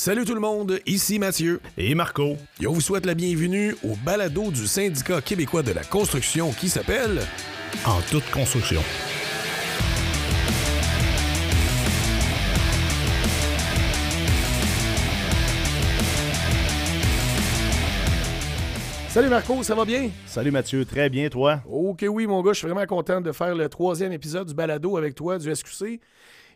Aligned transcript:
Salut 0.00 0.24
tout 0.24 0.34
le 0.34 0.40
monde, 0.40 0.78
ici 0.86 1.18
Mathieu. 1.18 1.60
Et 1.76 1.92
Marco. 1.96 2.36
Et 2.62 2.68
on 2.68 2.72
vous 2.72 2.80
souhaite 2.80 3.04
la 3.04 3.14
bienvenue 3.14 3.74
au 3.82 3.96
balado 3.96 4.52
du 4.52 4.68
syndicat 4.68 5.20
québécois 5.20 5.64
de 5.64 5.72
la 5.72 5.82
construction 5.82 6.52
qui 6.52 6.68
s'appelle 6.68 7.20
En 7.84 8.00
toute 8.02 8.30
construction. 8.30 8.80
Salut 19.08 19.28
Marco, 19.28 19.64
ça 19.64 19.74
va 19.74 19.84
bien? 19.84 20.10
Salut 20.26 20.52
Mathieu, 20.52 20.84
très 20.84 21.10
bien 21.10 21.28
toi? 21.28 21.60
Ok 21.68 22.04
oui 22.08 22.28
mon 22.28 22.40
gars, 22.42 22.52
je 22.52 22.58
suis 22.58 22.68
vraiment 22.68 22.86
content 22.86 23.20
de 23.20 23.32
faire 23.32 23.56
le 23.56 23.68
troisième 23.68 24.12
épisode 24.12 24.46
du 24.46 24.54
balado 24.54 24.96
avec 24.96 25.16
toi 25.16 25.38
du 25.38 25.52
SQC. 25.52 25.98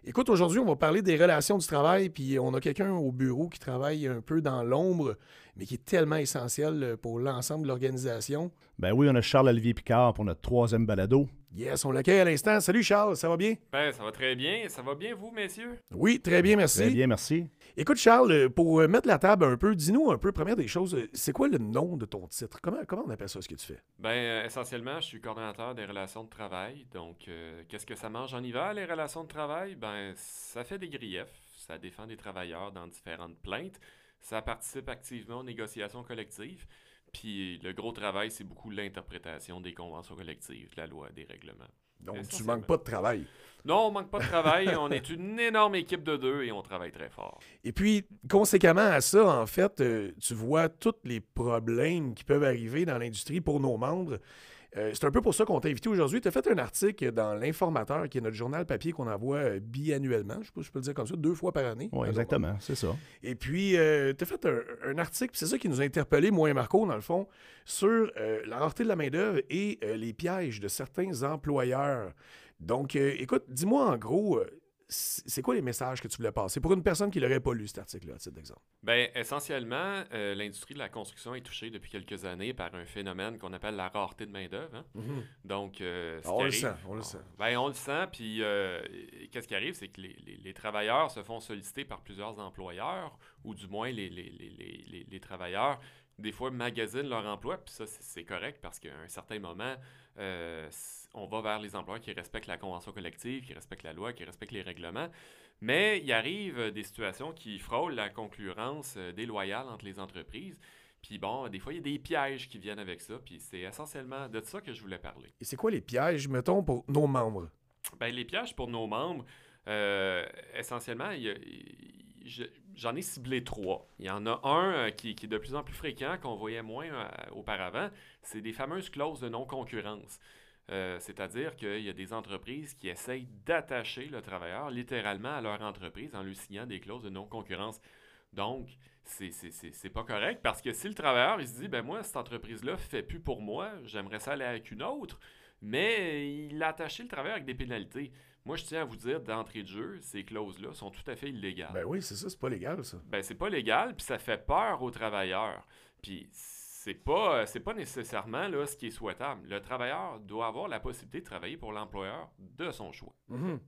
Écoute, 0.05 0.31
aujourd'hui, 0.31 0.59
on 0.59 0.65
va 0.65 0.75
parler 0.75 1.01
des 1.01 1.17
relations 1.17 1.59
du 1.59 1.67
travail, 1.67 2.09
puis 2.09 2.37
on 2.37 2.53
a 2.55 2.61
quelqu'un 2.61 2.91
au 2.93 3.13
bureau 3.13 3.49
qui 3.49 3.61
travaille 3.61 4.09
un 4.09 4.21
peu 4.21 4.41
dans 4.41 4.65
l'ombre, 4.65 5.15
mais 5.57 5.67
qui 5.67 5.75
est 5.75 5.85
tellement 5.85 6.17
essentiel 6.17 6.97
pour 7.01 7.19
l'ensemble 7.19 7.65
de 7.65 7.69
l'organisation. 7.69 8.51
Ben 8.79 8.93
oui, 8.93 9.09
on 9.11 9.15
a 9.15 9.21
Charles-Olivier 9.21 9.75
Picard 9.75 10.15
pour 10.15 10.25
notre 10.25 10.41
troisième 10.41 10.87
balado. 10.87 11.29
Yes, 11.55 11.85
on 11.85 11.93
l'accueille 11.93 12.21
à 12.21 12.25
l'instant. 12.25 12.59
Salut 12.61 12.83
Charles, 12.83 13.15
ça 13.15 13.29
va 13.29 13.37
bien? 13.37 13.55
Ben, 13.71 13.93
ça 13.93 14.03
va 14.03 14.11
très 14.11 14.35
bien. 14.35 14.67
Ça 14.69 14.81
va 14.81 14.95
bien, 14.95 15.15
vous, 15.15 15.31
messieurs? 15.31 15.79
Oui, 15.95 16.19
très 16.19 16.41
bien, 16.41 16.57
merci. 16.57 16.79
Très 16.79 16.91
bien, 16.91 17.07
merci. 17.07 17.47
Écoute, 17.77 17.99
Charles, 17.99 18.49
pour 18.49 18.81
mettre 18.89 19.07
la 19.07 19.19
table 19.19 19.45
un 19.45 19.59
peu, 19.59 19.75
dis-nous 19.75 20.11
un 20.11 20.17
peu, 20.17 20.33
première 20.33 20.57
des 20.57 20.67
choses, 20.67 20.97
c'est 21.13 21.33
quoi 21.33 21.49
le 21.49 21.59
nom 21.59 21.99
de 21.99 22.07
ton 22.07 22.27
titre? 22.27 22.59
Comment, 22.63 22.81
comment 22.87 23.05
on 23.07 23.11
appelle 23.11 23.29
ça, 23.29 23.43
ce 23.43 23.49
que 23.49 23.55
tu 23.55 23.67
fais? 23.67 23.79
Ben, 23.99 24.11
euh, 24.11 24.47
essentiellement, 24.47 24.99
je 25.01 25.07
suis 25.07 25.21
coordonnateur 25.21 25.75
des 25.75 25.85
relations 25.85 26.25
de 26.25 26.31
travail. 26.31 26.87
Donc, 26.91 27.29
euh, 27.29 27.63
qu'est-ce 27.69 27.85
que 27.87 27.97
ça 27.97 28.09
mange 28.09 28.33
en 28.33 28.43
hiver, 28.43 28.73
les 28.73 28.87
relations 28.87 29.25
de 29.25 29.29
travail? 29.29 29.75
Ben, 29.75 30.15
ça 30.17 30.65
fait 30.65 30.79
des 30.79 30.89
griefs. 30.89 31.35
Ça 31.67 31.77
défend 31.77 32.07
des 32.07 32.17
travailleurs 32.17 32.73
dans 32.73 32.87
différentes 32.87 33.37
plaintes. 33.43 33.79
Ça 34.23 34.41
participe 34.41 34.89
activement 34.89 35.41
aux 35.41 35.45
négociations 35.45 36.03
collectives. 36.03 36.67
Puis 37.13 37.59
le 37.59 37.73
gros 37.73 37.93
travail, 37.93 38.31
c'est 38.31 38.45
beaucoup 38.45 38.71
l'interprétation 38.71 39.61
des 39.61 39.75
conventions 39.75 40.17
collectives, 40.17 40.71
de 40.75 40.81
la 40.81 40.87
loi, 40.87 41.11
des 41.11 41.25
règlements. 41.25 41.69
Donc, 42.01 42.27
tu 42.29 42.43
manques 42.43 42.67
pas 42.67 42.77
de 42.77 42.83
travail. 42.83 43.27
Non, 43.65 43.87
on 43.87 43.91
manque 43.93 44.11
pas 44.11 44.19
de 44.19 44.27
travail. 44.27 44.75
on 44.77 44.91
est 44.91 45.09
une 45.09 45.39
énorme 45.39 45.77
équipe 45.77 46.03
de 46.03 46.17
deux 46.17 46.43
et 46.43 46.51
on 46.51 46.63
travaille 46.63 46.91
très 46.91 47.09
fort. 47.09 47.39
Et 47.63 47.73
puis, 47.73 48.05
conséquemment 48.29 48.81
à 48.81 49.01
ça, 49.01 49.25
en 49.25 49.47
fait, 49.47 49.81
euh, 49.81 50.11
tu 50.21 50.35
vois 50.35 50.69
tous 50.69 50.95
les 51.05 51.21
problèmes 51.21 52.15
qui 52.15 52.25
peuvent 52.25 52.43
arriver 52.43 52.85
dans 52.85 52.99
l'industrie 52.99 53.41
pour 53.41 53.61
nos 53.61 53.77
membres. 53.77 54.19
Euh, 54.77 54.91
c'est 54.95 55.05
un 55.05 55.11
peu 55.11 55.21
pour 55.21 55.35
ça 55.35 55.45
qu'on 55.45 55.61
t'a 55.61 55.69
invité 55.69 55.89
aujourd'hui. 55.89 56.21
Tu 56.21 56.29
as 56.29 56.31
fait 56.31 56.47
un 56.49 56.57
article 56.57 57.13
dans 57.13 57.35
l'Informateur, 57.35 58.09
qui 58.09 58.19
est 58.19 58.21
notre 58.21 58.37
journal 58.37 58.65
papier 58.65 58.93
qu'on 58.93 59.07
envoie 59.07 59.37
euh, 59.37 59.61
biannuellement, 59.61 60.39
je, 60.43 60.51
peux, 60.51 60.63
je 60.63 60.71
peux 60.71 60.79
le 60.79 60.85
dire 60.85 60.95
comme 60.95 61.07
ça, 61.07 61.15
deux 61.17 61.35
fois 61.35 61.53
par 61.53 61.67
année. 61.67 61.91
Oui, 61.93 62.09
exactement, 62.09 62.57
c'est 62.59 62.75
ça. 62.75 62.97
Et 63.23 63.35
puis, 63.35 63.77
euh, 63.77 64.15
tu 64.17 64.25
as 64.25 64.27
fait 64.27 64.49
un, 64.87 64.99
article, 64.99 65.33
c'est 65.35 65.47
ça 65.47 65.59
qui 65.59 65.69
nous 65.69 65.81
a 65.81 65.85
interpellés, 65.85 66.31
moi 66.31 66.49
et 66.49 66.55
Marco, 66.55 66.87
dans 66.87 66.95
le 66.95 67.03
fond, 67.03 67.27
sur 67.65 68.11
la 68.47 68.59
rareté 68.59 68.83
de 68.83 68.89
la 68.89 68.97
main-d'œuvre 68.97 69.41
et 69.51 69.79
les 69.83 70.13
pièges 70.13 70.61
de 70.61 70.69
certains 70.69 71.23
employeurs. 71.23 72.13
Donc, 72.61 72.97
écoute, 72.97 73.45
dis-moi 73.49 73.87
en 73.87 73.97
gros, 73.97 74.41
c'est 74.93 75.43
quoi 75.43 75.55
les 75.55 75.63
messages 75.63 76.01
que 76.01 76.09
tu 76.09 76.17
voulais 76.17 76.33
passer 76.33 76.61
pour 76.61 76.73
une 76.73 76.83
personne 76.83 77.11
qui 77.11 77.21
l'aurait 77.21 77.41
pas 77.41 77.55
lu, 77.55 77.67
cet 77.67 77.79
article-là, 77.79 78.15
à 78.15 78.19
titre 78.19 78.35
d'exemple? 78.35 78.61
Bien, 78.83 79.09
essentiellement, 79.15 80.05
euh, 80.13 80.35
l'industrie 80.35 80.75
de 80.75 80.79
la 80.79 80.89
construction 80.89 81.35
est 81.35 81.41
touchée 81.41 81.71
depuis 81.71 81.91
quelques 81.91 82.25
années 82.25 82.53
par 82.55 82.75
un 82.75 82.85
phénomène 82.85 83.39
qu'on 83.39 83.53
appelle 83.53 83.77
la 83.77 83.89
rareté 83.89 84.27
de 84.27 84.31
main-d'œuvre. 84.31 84.75
Hein. 84.77 84.85
Mhm. 84.95 85.25
Donc, 85.45 85.81
euh, 85.81 86.21
on, 86.27 86.45
le 86.45 86.51
sent, 86.51 86.75
on 86.87 86.95
le 86.95 87.03
sent. 87.03 87.19
Ben, 87.39 87.57
on 87.59 87.69
le 87.69 87.75
sent, 87.75 88.07
puis 88.13 88.43
euh, 88.43 88.81
qu'est-ce 89.31 89.49
qui 89.49 89.55
arrive, 89.55 89.75
c'est 89.75 89.89
que 89.89 90.01
les, 90.01 90.17
les, 90.43 90.55
travailleurs 90.55 91.11
se 91.11 91.23
font 91.23 91.41
solliciter 91.41 91.85
par 91.85 92.03
plusieurs 92.03 92.39
employeurs, 92.39 93.19
ou 93.45 93.55
du 93.55 93.67
moins 93.67 93.91
les, 93.91 94.09
les 94.11 95.21
travailleurs 95.21 95.81
des 96.19 96.33
fois 96.33 96.51
magasinent 96.51 97.09
leur 97.09 97.27
emploi, 97.27 97.59
puis 97.59 97.75
ça, 97.75 97.85
c'est 97.87 98.25
correct 98.25 98.59
parce 98.63 98.79
qu'à 98.79 98.95
un 99.05 99.09
certain 99.09 99.39
moment, 99.39 99.75
euh, 100.19 100.69
on 101.15 101.27
va 101.27 101.41
vers 101.41 101.59
les 101.59 101.75
employeurs 101.77 102.03
qui 102.03 102.13
respectent 102.13 102.47
la 102.47 102.59
convention 102.59 102.93
collective, 102.93 103.45
qui 103.45 103.55
respectent 103.55 103.85
la 103.85 103.93
loi, 103.93 104.13
qui 104.13 104.25
respectent 104.25 104.53
les 104.53 104.63
règlements. 104.63 105.09
Mais 105.61 106.01
il 106.01 106.13
arrive 106.13 106.59
euh, 106.59 106.71
des 106.71 106.83
situations 106.83 107.33
qui 107.33 107.59
frôlent 107.59 107.95
la 107.95 108.09
concurrence 108.09 108.95
euh, 108.97 109.13
déloyale 109.13 109.69
entre 109.69 109.85
les 109.85 109.99
entreprises. 109.99 110.59
Puis 111.03 111.19
bon, 111.19 111.49
des 111.49 111.59
fois, 111.59 111.73
il 111.73 111.77
y 111.77 111.79
a 111.79 111.83
des 111.83 111.99
pièges 111.99 112.49
qui 112.49 112.59
viennent 112.59 112.79
avec 112.79 113.01
ça. 113.01 113.15
Puis 113.25 113.41
c'est 113.41 113.61
essentiellement 113.61 114.29
de 114.29 114.41
ça 114.41 114.61
que 114.61 114.73
je 114.73 114.81
voulais 114.81 114.99
parler. 114.99 115.33
Et 115.41 115.45
c'est 115.45 115.57
quoi 115.57 115.71
les 115.71 115.81
pièges, 115.81 116.29
mettons, 116.29 116.63
pour 116.63 116.85
nos 116.89 117.07
membres? 117.07 117.51
Ben, 117.99 118.15
les 118.15 118.25
pièges 118.25 118.55
pour 118.55 118.69
nos 118.69 118.87
membres, 118.87 119.25
essentiellement, 120.55 121.11
j'en 122.77 122.95
ai 122.97 123.03
ciblé 123.03 123.45
trois. 123.45 123.87
Il 123.99 124.07
y 124.07 124.11
en 124.11 124.27
a 124.27 124.41
un 124.45 124.91
qui, 124.91 125.11
est 125.11 125.27
de 125.27 125.39
plus 125.39 125.55
en 125.55 125.63
plus 125.63 125.75
fréquent, 125.75 126.17
qu'on 126.21 126.37
voyait 126.37 126.63
moins 126.63 126.89
auparavant. 127.33 127.91
C'est 128.23 128.41
des 128.41 128.53
fameuses 128.53 128.91
clauses 128.91 129.21
de 129.21 129.29
non-concurrence. 129.29 130.19
Euh, 130.71 130.99
c'est-à-dire 131.01 131.57
qu'il 131.57 131.81
y 131.81 131.89
a 131.89 131.93
des 131.93 132.13
entreprises 132.13 132.75
qui 132.75 132.89
essayent 132.89 133.27
d'attacher 133.45 134.07
le 134.07 134.23
travailleur 134.23 134.71
littéralement 134.71 135.35
à 135.35 135.41
leur 135.41 135.61
entreprise 135.63 136.15
en 136.15 136.23
lui 136.23 136.37
signant 136.37 136.67
des 136.67 136.81
clauses 136.81 137.03
de 137.03 137.11
non-concurrence. 137.11 137.81
Donc, 138.33 138.69
c'est 139.05 139.91
pas 139.91 140.05
correct 140.05 140.41
parce 140.43 140.63
que 140.63 140.73
si 140.73 140.89
le 140.89 140.95
travailleur 140.95 141.41
il 141.41 141.49
se 141.49 141.59
dit 141.61 141.69
ben 141.69 141.83
moi 141.83 142.05
cette 142.05 142.17
entreprise 142.17 142.65
là 142.65 142.77
fait 142.77 143.03
plus 143.03 143.19
pour 143.19 143.43
moi, 143.43 143.73
j'aimerais 143.85 144.21
ça 144.21 144.33
aller 144.33 144.45
avec 144.45 144.71
une 144.71 144.83
autre, 144.83 145.19
mais 145.61 146.47
il 146.47 146.63
a 146.63 146.69
attaché 146.69 147.03
le 147.03 147.09
travailleur 147.09 147.35
avec 147.35 147.45
des 147.45 147.55
pénalités. 147.55 148.13
Moi, 148.45 148.57
je 148.57 148.65
tiens 148.65 148.83
à 148.83 148.85
vous 148.85 148.97
dire 148.97 149.21
d'entrée 149.21 149.63
de 149.63 149.69
jeu, 149.69 149.99
ces 150.01 150.25
clauses-là 150.25 150.75
sont 150.75 150.91
tout 150.91 151.09
à 151.09 151.15
fait 151.15 151.29
illégales. 151.29 151.73
Ben 151.73 151.85
oui, 151.85 152.03
c'est 152.03 152.17
ça, 152.17 152.29
c'est 152.29 152.39
pas 152.39 152.49
légal, 152.49 152.85
ça. 152.85 152.99
Ben, 153.07 153.23
c'est 153.23 153.37
pas 153.37 153.49
légal, 153.49 153.95
puis 153.95 154.05
ça 154.05 154.19
fait 154.19 154.45
peur 154.45 154.83
aux 154.83 154.91
travailleurs. 154.91 155.67
Puis 156.03 156.29
c'est 156.33 156.95
pas, 156.95 157.47
c'est 157.47 157.61
pas 157.61 157.75
nécessairement 157.75 158.49
là, 158.49 158.67
ce 158.67 158.77
qui 158.77 158.89
est 158.89 158.91
souhaitable. 158.91 159.49
Le 159.49 159.61
travailleur 159.61 160.19
doit 160.19 160.49
avoir 160.49 160.67
la 160.67 160.81
possibilité 160.81 161.21
de 161.21 161.25
travailler 161.25 161.57
pour 161.57 161.73
l'employeur 161.73 162.31
de 162.39 162.73
son 162.73 162.91
choix. 162.91 163.15
Mm-hmm. 163.31 163.59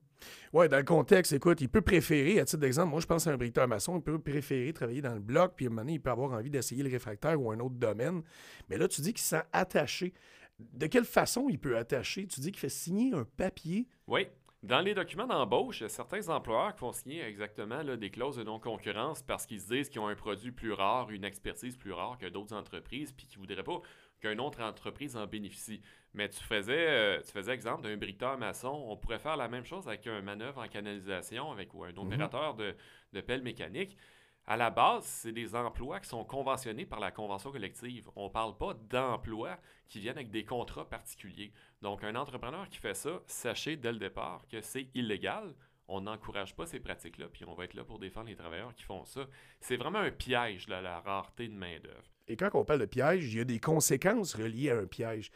Oui, 0.53 0.69
dans 0.69 0.79
le 0.79 0.85
contexte, 0.85 1.33
écoute, 1.33 1.61
il 1.61 1.69
peut 1.69 1.83
préférer, 1.83 2.41
à 2.41 2.45
titre 2.45 2.61
d'exemple, 2.61 2.91
moi 2.91 3.01
je 3.01 3.07
pense 3.07 3.27
à 3.27 3.31
un 3.31 3.37
bricoleur 3.37 3.69
maçon, 3.69 3.99
il 3.99 4.03
peut 4.03 4.19
préférer 4.19 4.73
travailler 4.73 5.03
dans 5.03 5.15
le 5.15 5.21
bloc, 5.21 5.53
puis 5.57 5.67
à 5.67 5.69
un 5.69 5.71
moment 5.71 5.83
donné, 5.83 5.95
il 5.95 6.01
peut 6.01 6.11
avoir 6.11 6.33
envie 6.33 6.51
d'essayer 6.51 6.83
le 6.83 6.91
réfractaire 6.91 7.41
ou 7.41 7.53
un 7.53 7.61
autre 7.61 7.77
domaine. 7.77 8.23
Mais 8.69 8.77
là, 8.77 8.89
tu 8.89 9.01
dis 9.01 9.13
qu'il 9.13 9.23
s'est 9.23 9.43
attaché. 9.53 10.13
De 10.59 10.87
quelle 10.87 11.05
façon 11.05 11.49
il 11.49 11.59
peut 11.59 11.77
attacher? 11.77 12.27
Tu 12.27 12.41
dis 12.41 12.51
qu'il 12.51 12.61
fait 12.61 12.69
signer 12.69 13.13
un 13.15 13.25
papier. 13.25 13.89
Oui. 14.07 14.27
Dans 14.65 14.81
les 14.81 14.95
documents 14.95 15.27
d'embauche, 15.27 15.81
il 15.81 15.83
y 15.83 15.87
a 15.87 15.91
certains 15.91 16.27
employeurs 16.31 16.73
qui 16.73 16.79
font 16.79 16.93
signer 16.93 17.23
exactement 17.23 17.85
des 17.85 18.11
clauses 18.11 18.37
de 18.37 18.45
non-concurrence 18.45 19.23
parce 19.23 19.45
qu'ils 19.45 19.61
se 19.61 19.69
disent 19.69 19.91
qu'ils 19.91 20.01
ont 20.01 20.09
un 20.09 20.15
produit 20.15 20.53
plus 20.53 20.73
rare, 20.73 21.11
une 21.11 21.25
expertise 21.25 21.77
plus 21.77 21.93
rare 21.93 22.17
que 22.17 22.25
d'autres 22.25 22.57
entreprises, 22.57 23.13
puis 23.13 23.27
qu'ils 23.27 23.43
ne 23.43 23.47
voudraient 23.47 23.63
pas 23.63 23.83
qu'une 24.23 24.41
autre 24.41 24.63
entreprise 24.63 25.19
en 25.19 25.27
bénéficie. 25.27 25.83
Mais 26.15 26.31
tu 26.31 26.43
faisais, 26.43 26.89
euh, 26.89 27.21
tu 27.21 27.31
faisais 27.31 27.53
exemple 27.53 27.83
d'un 27.83 27.99
bricoleur 27.99 28.39
maçon. 28.39 28.71
On 28.89 28.97
pourrait 28.97 29.19
faire 29.19 29.37
la 29.37 29.49
même 29.49 29.67
chose 29.67 29.87
avec 29.87 30.07
un 30.07 30.23
manœuvre 30.23 30.63
en 30.63 30.69
canalisation 30.69 31.53
avec 31.53 31.75
ou 31.75 31.85
un 31.85 31.93
mhm. 31.93 31.99
opérateur 31.99 32.55
de, 32.55 32.75
de 33.13 33.21
pelle 33.21 33.43
mécanique. 33.43 33.99
À 34.47 34.59
la 34.59 34.69
base, 34.71 35.05
c'est 35.05 35.33
des 35.33 35.55
emplois 35.55 36.01
qui 36.01 36.09
sont 36.09 36.25
conventionnés 36.25 36.85
par 36.85 37.01
la 37.01 37.11
convention 37.11 37.51
collective. 37.51 38.11
On 38.15 38.25
ne 38.25 38.33
parle 38.33 38.57
pas 38.59 38.75
d'emplois 38.75 39.57
qui 39.89 40.01
viennent 40.01 40.17
avec 40.17 40.31
des 40.31 40.45
contrats 40.45 40.87
particuliers. 40.87 41.51
Donc, 41.81 42.05
un 42.05 42.15
entrepreneur 42.15 42.69
qui 42.69 42.79
fait 42.79 42.95
ça, 42.95 43.23
sachez 43.27 43.77
dès 43.77 43.93
le 43.93 43.99
départ 43.99 44.47
que 44.49 44.61
c'est 44.61 44.89
illégal. 44.95 45.55
On 45.89 46.03
n'encourage 46.03 46.55
pas 46.55 46.67
ces 46.67 46.79
pratiques-là, 46.79 47.29
puis 47.33 47.45
on 47.47 47.55
va 47.55 47.65
être 47.65 47.75
là 47.75 47.85
pour 47.85 47.99
défendre 47.99 48.29
les 48.29 48.37
travailleurs 48.37 48.75
qui 48.75 48.85
font 48.85 49.05
ça. 49.07 49.27
C'est 49.61 49.77
vraiment 49.77 49.99
un 50.01 50.11
piège, 50.11 50.69
la 50.69 51.01
rareté 51.01 51.49
de 51.49 51.55
main-d'œuvre. 51.55 52.11
Et 52.29 52.37
quand 52.37 52.51
on 52.55 52.65
parle 52.65 52.81
de 52.81 52.87
piège, 52.87 53.33
il 53.33 53.39
y 53.39 53.41
a 53.41 53.45
des 53.45 53.61
conséquences 53.61 54.35
reliées 54.35 54.71
à 54.71 54.79
un 54.79 54.87
piège. 54.87 55.31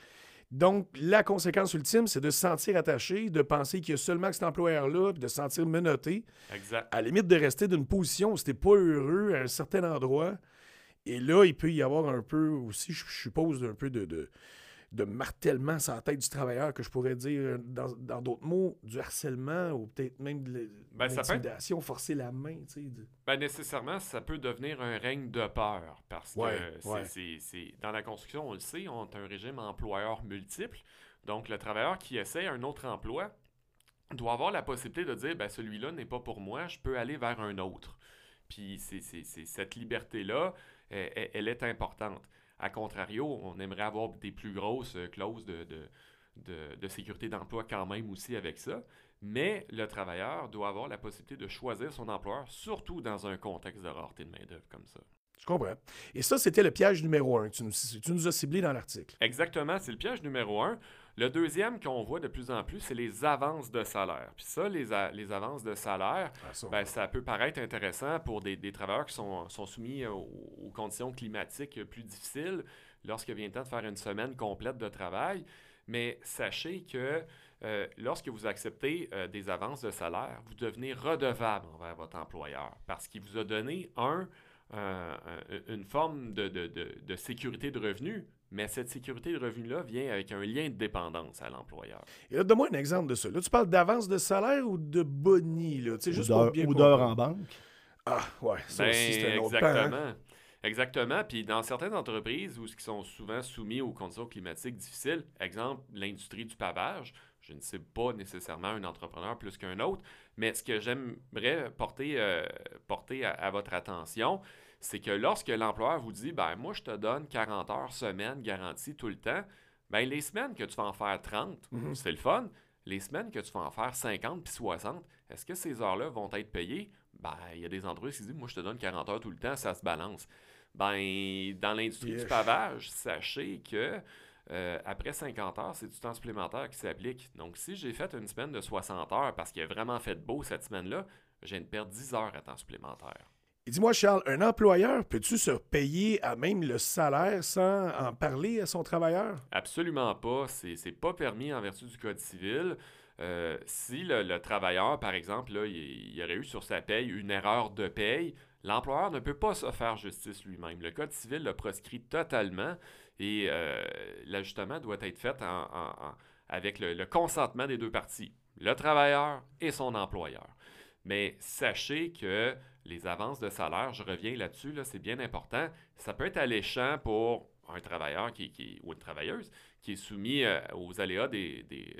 Donc, 0.50 0.88
la 0.98 1.22
conséquence 1.22 1.74
ultime, 1.74 2.06
c'est 2.06 2.20
de 2.20 2.30
se 2.30 2.40
sentir 2.40 2.76
attaché, 2.76 3.28
de 3.28 3.42
penser 3.42 3.80
qu'il 3.80 3.92
y 3.92 3.94
a 3.94 3.98
seulement 3.98 4.32
cet 4.32 4.44
employeur-là, 4.44 5.12
de 5.12 5.28
se 5.28 5.34
sentir 5.34 5.66
menotté. 5.66 6.24
Exact. 6.54 6.88
À 6.90 7.02
la 7.02 7.08
limite 7.08 7.26
de 7.26 7.36
rester 7.36 7.68
d'une 7.68 7.86
position 7.86 8.32
où 8.32 8.36
c'était 8.38 8.54
pas 8.54 8.74
heureux 8.74 9.34
à 9.34 9.42
un 9.42 9.46
certain 9.46 9.84
endroit. 9.92 10.38
Et 11.04 11.20
là, 11.20 11.44
il 11.44 11.54
peut 11.54 11.70
y 11.70 11.82
avoir 11.82 12.08
un 12.08 12.22
peu 12.22 12.48
aussi, 12.48 12.92
je 12.92 13.04
suppose, 13.06 13.62
un 13.62 13.74
peu 13.74 13.90
de, 13.90 14.06
de 14.06 14.30
martèlement 15.04 15.78
sur 15.78 15.94
la 15.94 16.00
tête 16.00 16.18
du 16.18 16.28
travailleur, 16.28 16.72
que 16.72 16.82
je 16.82 16.90
pourrais 16.90 17.14
dire, 17.14 17.58
dans 17.58 18.22
d'autres 18.22 18.44
mots, 18.44 18.78
du 18.82 18.98
harcèlement 18.98 19.70
ou 19.72 19.86
peut-être 19.86 20.18
même 20.18 20.42
de 20.42 20.70
ben, 20.92 21.08
l'intimidation, 21.08 21.80
forcer 21.80 22.14
la 22.14 22.32
main. 22.32 22.56
Tu 22.66 22.84
sais, 22.84 22.84
ben, 23.26 23.38
nécessairement, 23.38 23.98
ça 24.00 24.20
peut 24.20 24.38
devenir 24.38 24.80
un 24.80 24.96
règne 24.98 25.30
de 25.30 25.46
peur 25.46 26.02
parce 26.08 26.34
que 26.34 27.04
c'est, 27.04 27.74
dans 27.80 27.92
la 27.92 28.02
construction, 28.02 28.48
on 28.48 28.54
le 28.54 28.60
sait, 28.60 28.88
on 28.88 29.04
a 29.04 29.18
un 29.18 29.26
régime 29.26 29.58
employeur 29.58 30.24
multiple. 30.24 30.78
Donc, 31.24 31.48
le 31.48 31.58
travailleur 31.58 31.98
qui 31.98 32.16
essaie 32.16 32.46
un 32.46 32.62
autre 32.62 32.86
emploi 32.86 33.30
doit 34.14 34.32
avoir 34.32 34.50
la 34.50 34.62
possibilité 34.62 35.04
de 35.04 35.14
dire 35.14 35.36
ben, 35.36 35.50
celui-là 35.50 35.92
n'est 35.92 36.06
pas 36.06 36.20
pour 36.20 36.40
moi, 36.40 36.66
je 36.66 36.78
peux 36.78 36.98
aller 36.98 37.18
vers 37.18 37.40
un 37.40 37.58
autre. 37.58 37.98
Puis, 38.48 38.78
c'est, 38.78 39.02
cette 39.02 39.74
liberté-là, 39.74 40.54
elle 40.88 41.48
est 41.48 41.62
importante. 41.62 42.22
A 42.58 42.70
contrario, 42.70 43.26
on 43.42 43.58
aimerait 43.60 43.82
avoir 43.82 44.10
des 44.14 44.32
plus 44.32 44.52
grosses 44.52 44.96
euh, 44.96 45.06
clauses 45.06 45.44
de, 45.44 45.64
de, 45.64 46.76
de 46.76 46.88
sécurité 46.88 47.28
d'emploi 47.28 47.64
quand 47.68 47.86
même 47.86 48.10
aussi 48.10 48.36
avec 48.36 48.58
ça. 48.58 48.82
Mais 49.20 49.66
le 49.70 49.86
travailleur 49.86 50.48
doit 50.48 50.68
avoir 50.68 50.88
la 50.88 50.98
possibilité 50.98 51.36
de 51.36 51.48
choisir 51.48 51.92
son 51.92 52.08
employeur, 52.08 52.46
surtout 52.48 53.00
dans 53.00 53.26
un 53.26 53.36
contexte 53.36 53.82
de 53.82 53.88
rareté 53.88 54.24
de 54.24 54.30
main-d'œuvre 54.30 54.68
comme 54.70 54.86
ça. 54.86 55.00
Je 55.40 55.46
comprends. 55.46 55.74
Et 56.14 56.22
ça, 56.22 56.38
c'était 56.38 56.62
le 56.62 56.70
piège 56.70 57.02
numéro 57.02 57.38
un. 57.38 57.48
Tu 57.48 57.62
nous, 57.62 57.70
tu 57.70 58.12
nous 58.12 58.28
as 58.28 58.32
ciblé 58.32 58.60
dans 58.60 58.72
l'article. 58.72 59.16
Exactement, 59.20 59.78
c'est 59.78 59.92
le 59.92 59.98
piège 59.98 60.22
numéro 60.22 60.62
un. 60.62 60.78
Le 61.18 61.28
deuxième 61.30 61.80
qu'on 61.80 62.04
voit 62.04 62.20
de 62.20 62.28
plus 62.28 62.48
en 62.50 62.62
plus, 62.62 62.78
c'est 62.78 62.94
les 62.94 63.24
avances 63.24 63.72
de 63.72 63.82
salaire. 63.82 64.30
Puis 64.36 64.44
ça, 64.44 64.68
les, 64.68 64.92
avances 65.32 65.64
de 65.64 65.74
salaire, 65.74 66.30
Ah, 66.48 66.54
ça, 66.54 66.68
ben, 66.68 66.84
ça 66.84 67.08
peut 67.08 67.22
paraître 67.22 67.58
intéressant 67.60 68.20
pour 68.20 68.40
des, 68.40 68.54
des 68.56 68.70
travailleurs 68.70 69.06
qui 69.06 69.14
sont, 69.14 69.48
sont 69.48 69.66
soumis 69.66 70.06
aux, 70.06 70.28
aux 70.64 70.70
conditions 70.72 71.10
climatiques 71.10 71.82
plus 71.84 72.04
difficiles 72.04 72.62
lorsque 73.04 73.30
vient 73.30 73.46
le 73.46 73.52
temps 73.52 73.62
de 73.62 73.68
faire 73.68 73.84
une 73.84 73.96
semaine 73.96 74.36
complète 74.36 74.78
de 74.78 74.88
travail. 74.88 75.44
Mais 75.88 76.20
sachez 76.22 76.84
que 76.84 77.24
euh, 77.64 77.86
lorsque 77.96 78.28
vous 78.28 78.46
acceptez 78.46 79.08
euh, 79.12 79.26
des 79.26 79.50
avances 79.50 79.80
de 79.82 79.90
salaire, 79.90 80.40
vous 80.46 80.54
devenez 80.54 80.92
redevable 80.92 81.66
envers 81.74 81.96
votre 81.96 82.16
employeur 82.16 82.76
parce 82.86 83.08
qu'il 83.08 83.22
vous 83.22 83.36
a 83.38 83.42
donné 83.42 83.90
un, 83.96 84.28
euh, 84.74 85.16
un- 85.26 85.74
une 85.74 85.82
forme 85.84 86.32
de, 86.32 86.46
de- 86.46 86.68
de- 86.68 86.94
de 87.04 87.16
sécurité 87.16 87.72
de 87.72 87.80
revenus, 87.80 88.22
mais 88.50 88.68
cette 88.68 88.88
sécurité 88.88 89.32
de 89.32 89.38
revenus-là 89.38 89.82
vient 89.82 90.10
avec 90.12 90.32
un 90.32 90.44
lien 90.44 90.68
de 90.68 90.74
dépendance 90.74 91.42
à 91.42 91.50
l'employeur. 91.50 92.04
Et 92.30 92.36
là, 92.36 92.44
donne-moi 92.44 92.68
un 92.72 92.76
exemple 92.78 93.08
de 93.08 93.14
ça. 93.14 93.28
Là, 93.30 93.40
tu 93.40 93.50
parles 93.50 93.68
d'avance 93.68 94.08
de 94.08 94.18
salaire 94.18 94.66
ou 94.68 94.78
de 94.78 95.02
boni, 95.02 95.80
là? 95.82 95.98
Tu 95.98 96.04
sais, 96.04 96.12
Ou 96.12 96.12
juste 96.12 96.32
pour 96.32 96.46
bien 96.50 96.66
ou 96.66 96.74
d'heures 96.74 96.98
comprendre. 96.98 97.04
en 97.04 97.14
banque. 97.14 97.62
Ah, 98.06 98.20
ouais, 98.42 98.58
ça 98.68 98.84
Ben, 98.84 98.90
aussi, 98.90 99.12
c'est 99.14 99.26
un 99.26 99.38
autre 99.38 99.58
pan, 99.58 99.66
hein? 99.66 99.90
exactement. 99.90 100.14
Exactement. 100.62 101.24
Puis 101.24 101.44
dans 101.44 101.62
certaines 101.62 101.94
entreprises 101.94 102.58
où 102.58 102.64
qui 102.64 102.82
sont 102.82 103.04
souvent 103.04 103.42
soumis 103.42 103.80
aux 103.80 103.92
conditions 103.92 104.26
climatiques 104.26 104.76
difficiles, 104.76 105.24
exemple 105.40 105.82
l'industrie 105.92 106.44
du 106.44 106.56
pavage, 106.56 107.14
je 107.40 107.52
ne 107.52 107.60
sais 107.60 107.78
pas 107.78 108.12
nécessairement 108.12 108.68
un 108.68 108.84
entrepreneur 108.84 109.38
plus 109.38 109.56
qu'un 109.56 109.78
autre, 109.80 110.02
mais 110.36 110.52
ce 110.54 110.62
que 110.64 110.80
j'aimerais 110.80 111.70
porter, 111.76 112.14
euh, 112.18 112.44
porter 112.88 113.24
à, 113.24 113.30
à 113.30 113.50
votre 113.50 113.72
attention, 113.72 114.40
c'est 114.80 115.00
que 115.00 115.10
lorsque 115.10 115.48
l'employeur 115.48 116.00
vous 116.00 116.12
dit, 116.12 116.32
ben 116.32 116.54
moi 116.56 116.72
je 116.72 116.82
te 116.82 116.96
donne 116.96 117.26
40 117.28 117.70
heures 117.70 117.92
semaine 117.92 118.42
garantie 118.42 118.94
tout 118.94 119.08
le 119.08 119.16
temps, 119.18 119.42
ben 119.90 120.08
les 120.08 120.20
semaines 120.20 120.54
que 120.54 120.64
tu 120.64 120.76
vas 120.76 120.84
en 120.84 120.92
faire 120.92 121.20
30, 121.20 121.68
Mhm. 121.72 121.94
c'est 121.94 122.10
le 122.12 122.16
fun. 122.18 122.48
Les 122.86 123.00
semaines 123.00 123.30
que 123.30 123.38
tu 123.40 123.52
vas 123.52 123.60
en 123.60 123.70
faire 123.70 123.94
50 123.94 124.44
puis 124.44 124.52
60, 124.52 125.04
est-ce 125.28 125.44
que 125.44 125.54
ces 125.54 125.80
heures-là 125.82 126.08
vont 126.08 126.30
être 126.32 126.50
payées? 126.52 126.90
Ben, 127.20 127.36
il 127.54 127.60
y 127.60 127.64
a 127.66 127.68
des 127.68 127.84
endroits 127.84 128.10
qui 128.10 128.16
se 128.18 128.22
disent, 128.22 128.34
moi, 128.34 128.48
je 128.48 128.54
te 128.54 128.60
donne 128.60 128.78
40 128.78 129.08
heures 129.10 129.20
tout 129.20 129.30
le 129.30 129.36
temps, 129.36 129.56
ça 129.56 129.74
se 129.74 129.82
balance. 129.82 130.26
Ben, 130.74 131.52
dans 131.58 131.74
l'industrie 131.74 132.16
du 132.16 132.26
pavage, 132.26 132.90
sachez 132.90 133.60
que 133.60 134.00
euh, 134.50 134.78
après 134.86 135.12
50 135.12 135.58
heures, 135.58 135.74
c'est 135.74 135.88
du 135.88 135.98
temps 136.00 136.14
supplémentaire 136.14 136.70
qui 136.70 136.76
s'applique. 136.78 137.28
Donc, 137.34 137.56
si 137.56 137.76
j'ai 137.76 137.92
fait 137.92 138.14
une 138.14 138.26
semaine 138.28 138.52
de 138.52 138.60
60 138.60 139.12
heures 139.12 139.34
parce 139.34 139.52
qu'il 139.52 139.62
a 139.62 139.66
vraiment 139.66 139.98
fait 139.98 140.14
beau 140.14 140.42
cette 140.42 140.64
semaine-là, 140.64 141.06
je 141.42 141.48
viens 141.48 141.60
de 141.60 141.66
perdre 141.66 141.90
10 141.90 142.14
heures 142.14 142.32
à 142.34 142.40
temps 142.40 142.56
supplémentaire. 142.56 143.26
Et 143.68 143.70
dis-moi, 143.70 143.92
Charles, 143.92 144.22
un 144.24 144.40
employeur, 144.40 145.04
peux-tu 145.04 145.36
se 145.36 145.50
payer 145.50 146.24
à 146.24 146.36
même 146.36 146.62
le 146.62 146.78
salaire 146.78 147.44
sans 147.44 147.90
en 147.90 148.14
parler 148.14 148.62
à 148.62 148.64
son 148.66 148.82
travailleur? 148.82 149.36
Absolument 149.52 150.14
pas. 150.14 150.46
C'est 150.48 150.90
pas 150.98 151.12
permis 151.12 151.52
en 151.52 151.60
vertu 151.60 151.84
du 151.84 151.98
Code 151.98 152.18
civil. 152.18 152.78
Euh, 153.20 153.58
si 153.66 154.04
le, 154.04 154.22
le 154.22 154.40
travailleur, 154.40 154.98
par 154.98 155.12
exemple, 155.12 155.52
il, 155.66 156.14
il 156.14 156.22
aurait 156.22 156.36
eu 156.36 156.44
sur 156.44 156.62
sa 156.62 156.80
paye 156.80 157.10
une 157.10 157.30
erreur 157.30 157.68
de 157.68 157.88
paye, 157.88 158.34
l'employeur 158.64 159.10
ne 159.10 159.20
peut 159.20 159.36
pas 159.36 159.52
se 159.52 159.70
faire 159.70 159.98
justice 159.98 160.46
lui-même. 160.46 160.80
Le 160.80 160.90
Code 160.90 161.12
civil 161.12 161.44
le 161.44 161.52
proscrit 161.52 162.00
totalement 162.00 162.74
et 163.20 163.48
euh, 163.50 163.84
l'ajustement 164.24 164.80
doit 164.80 164.96
être 165.02 165.18
fait 165.18 165.44
avec 166.48 166.78
le, 166.78 166.94
le 166.94 167.04
consentement 167.04 167.66
des 167.66 167.76
deux 167.76 167.90
parties, 167.90 168.32
le 168.58 168.72
travailleur 168.72 169.42
et 169.60 169.72
son 169.72 169.94
employeur. 169.94 170.46
Mais 171.04 171.36
sachez 171.38 172.12
que 172.12 172.56
les 172.88 173.06
avances 173.06 173.38
de 173.40 173.48
salaire, 173.50 173.92
je 173.94 174.02
reviens 174.02 174.34
là-dessus, 174.36 174.72
là, 174.72 174.84
c'est 174.84 174.98
bien 174.98 175.18
important, 175.20 175.68
ça 175.96 176.14
peut 176.14 176.26
être 176.26 176.36
alléchant 176.38 176.98
pour 177.02 177.48
un 177.68 177.80
travailleur 177.80 178.32
qui, 178.32 178.80
ou 178.82 178.92
une 178.92 178.98
travailleuse 178.98 179.50
qui 179.82 179.92
est 179.92 179.96
soumis 179.96 180.42
euh, 180.44 180.60
aux 180.74 181.00
aléas 181.00 181.28
des, 181.28 181.62
des, 181.64 181.96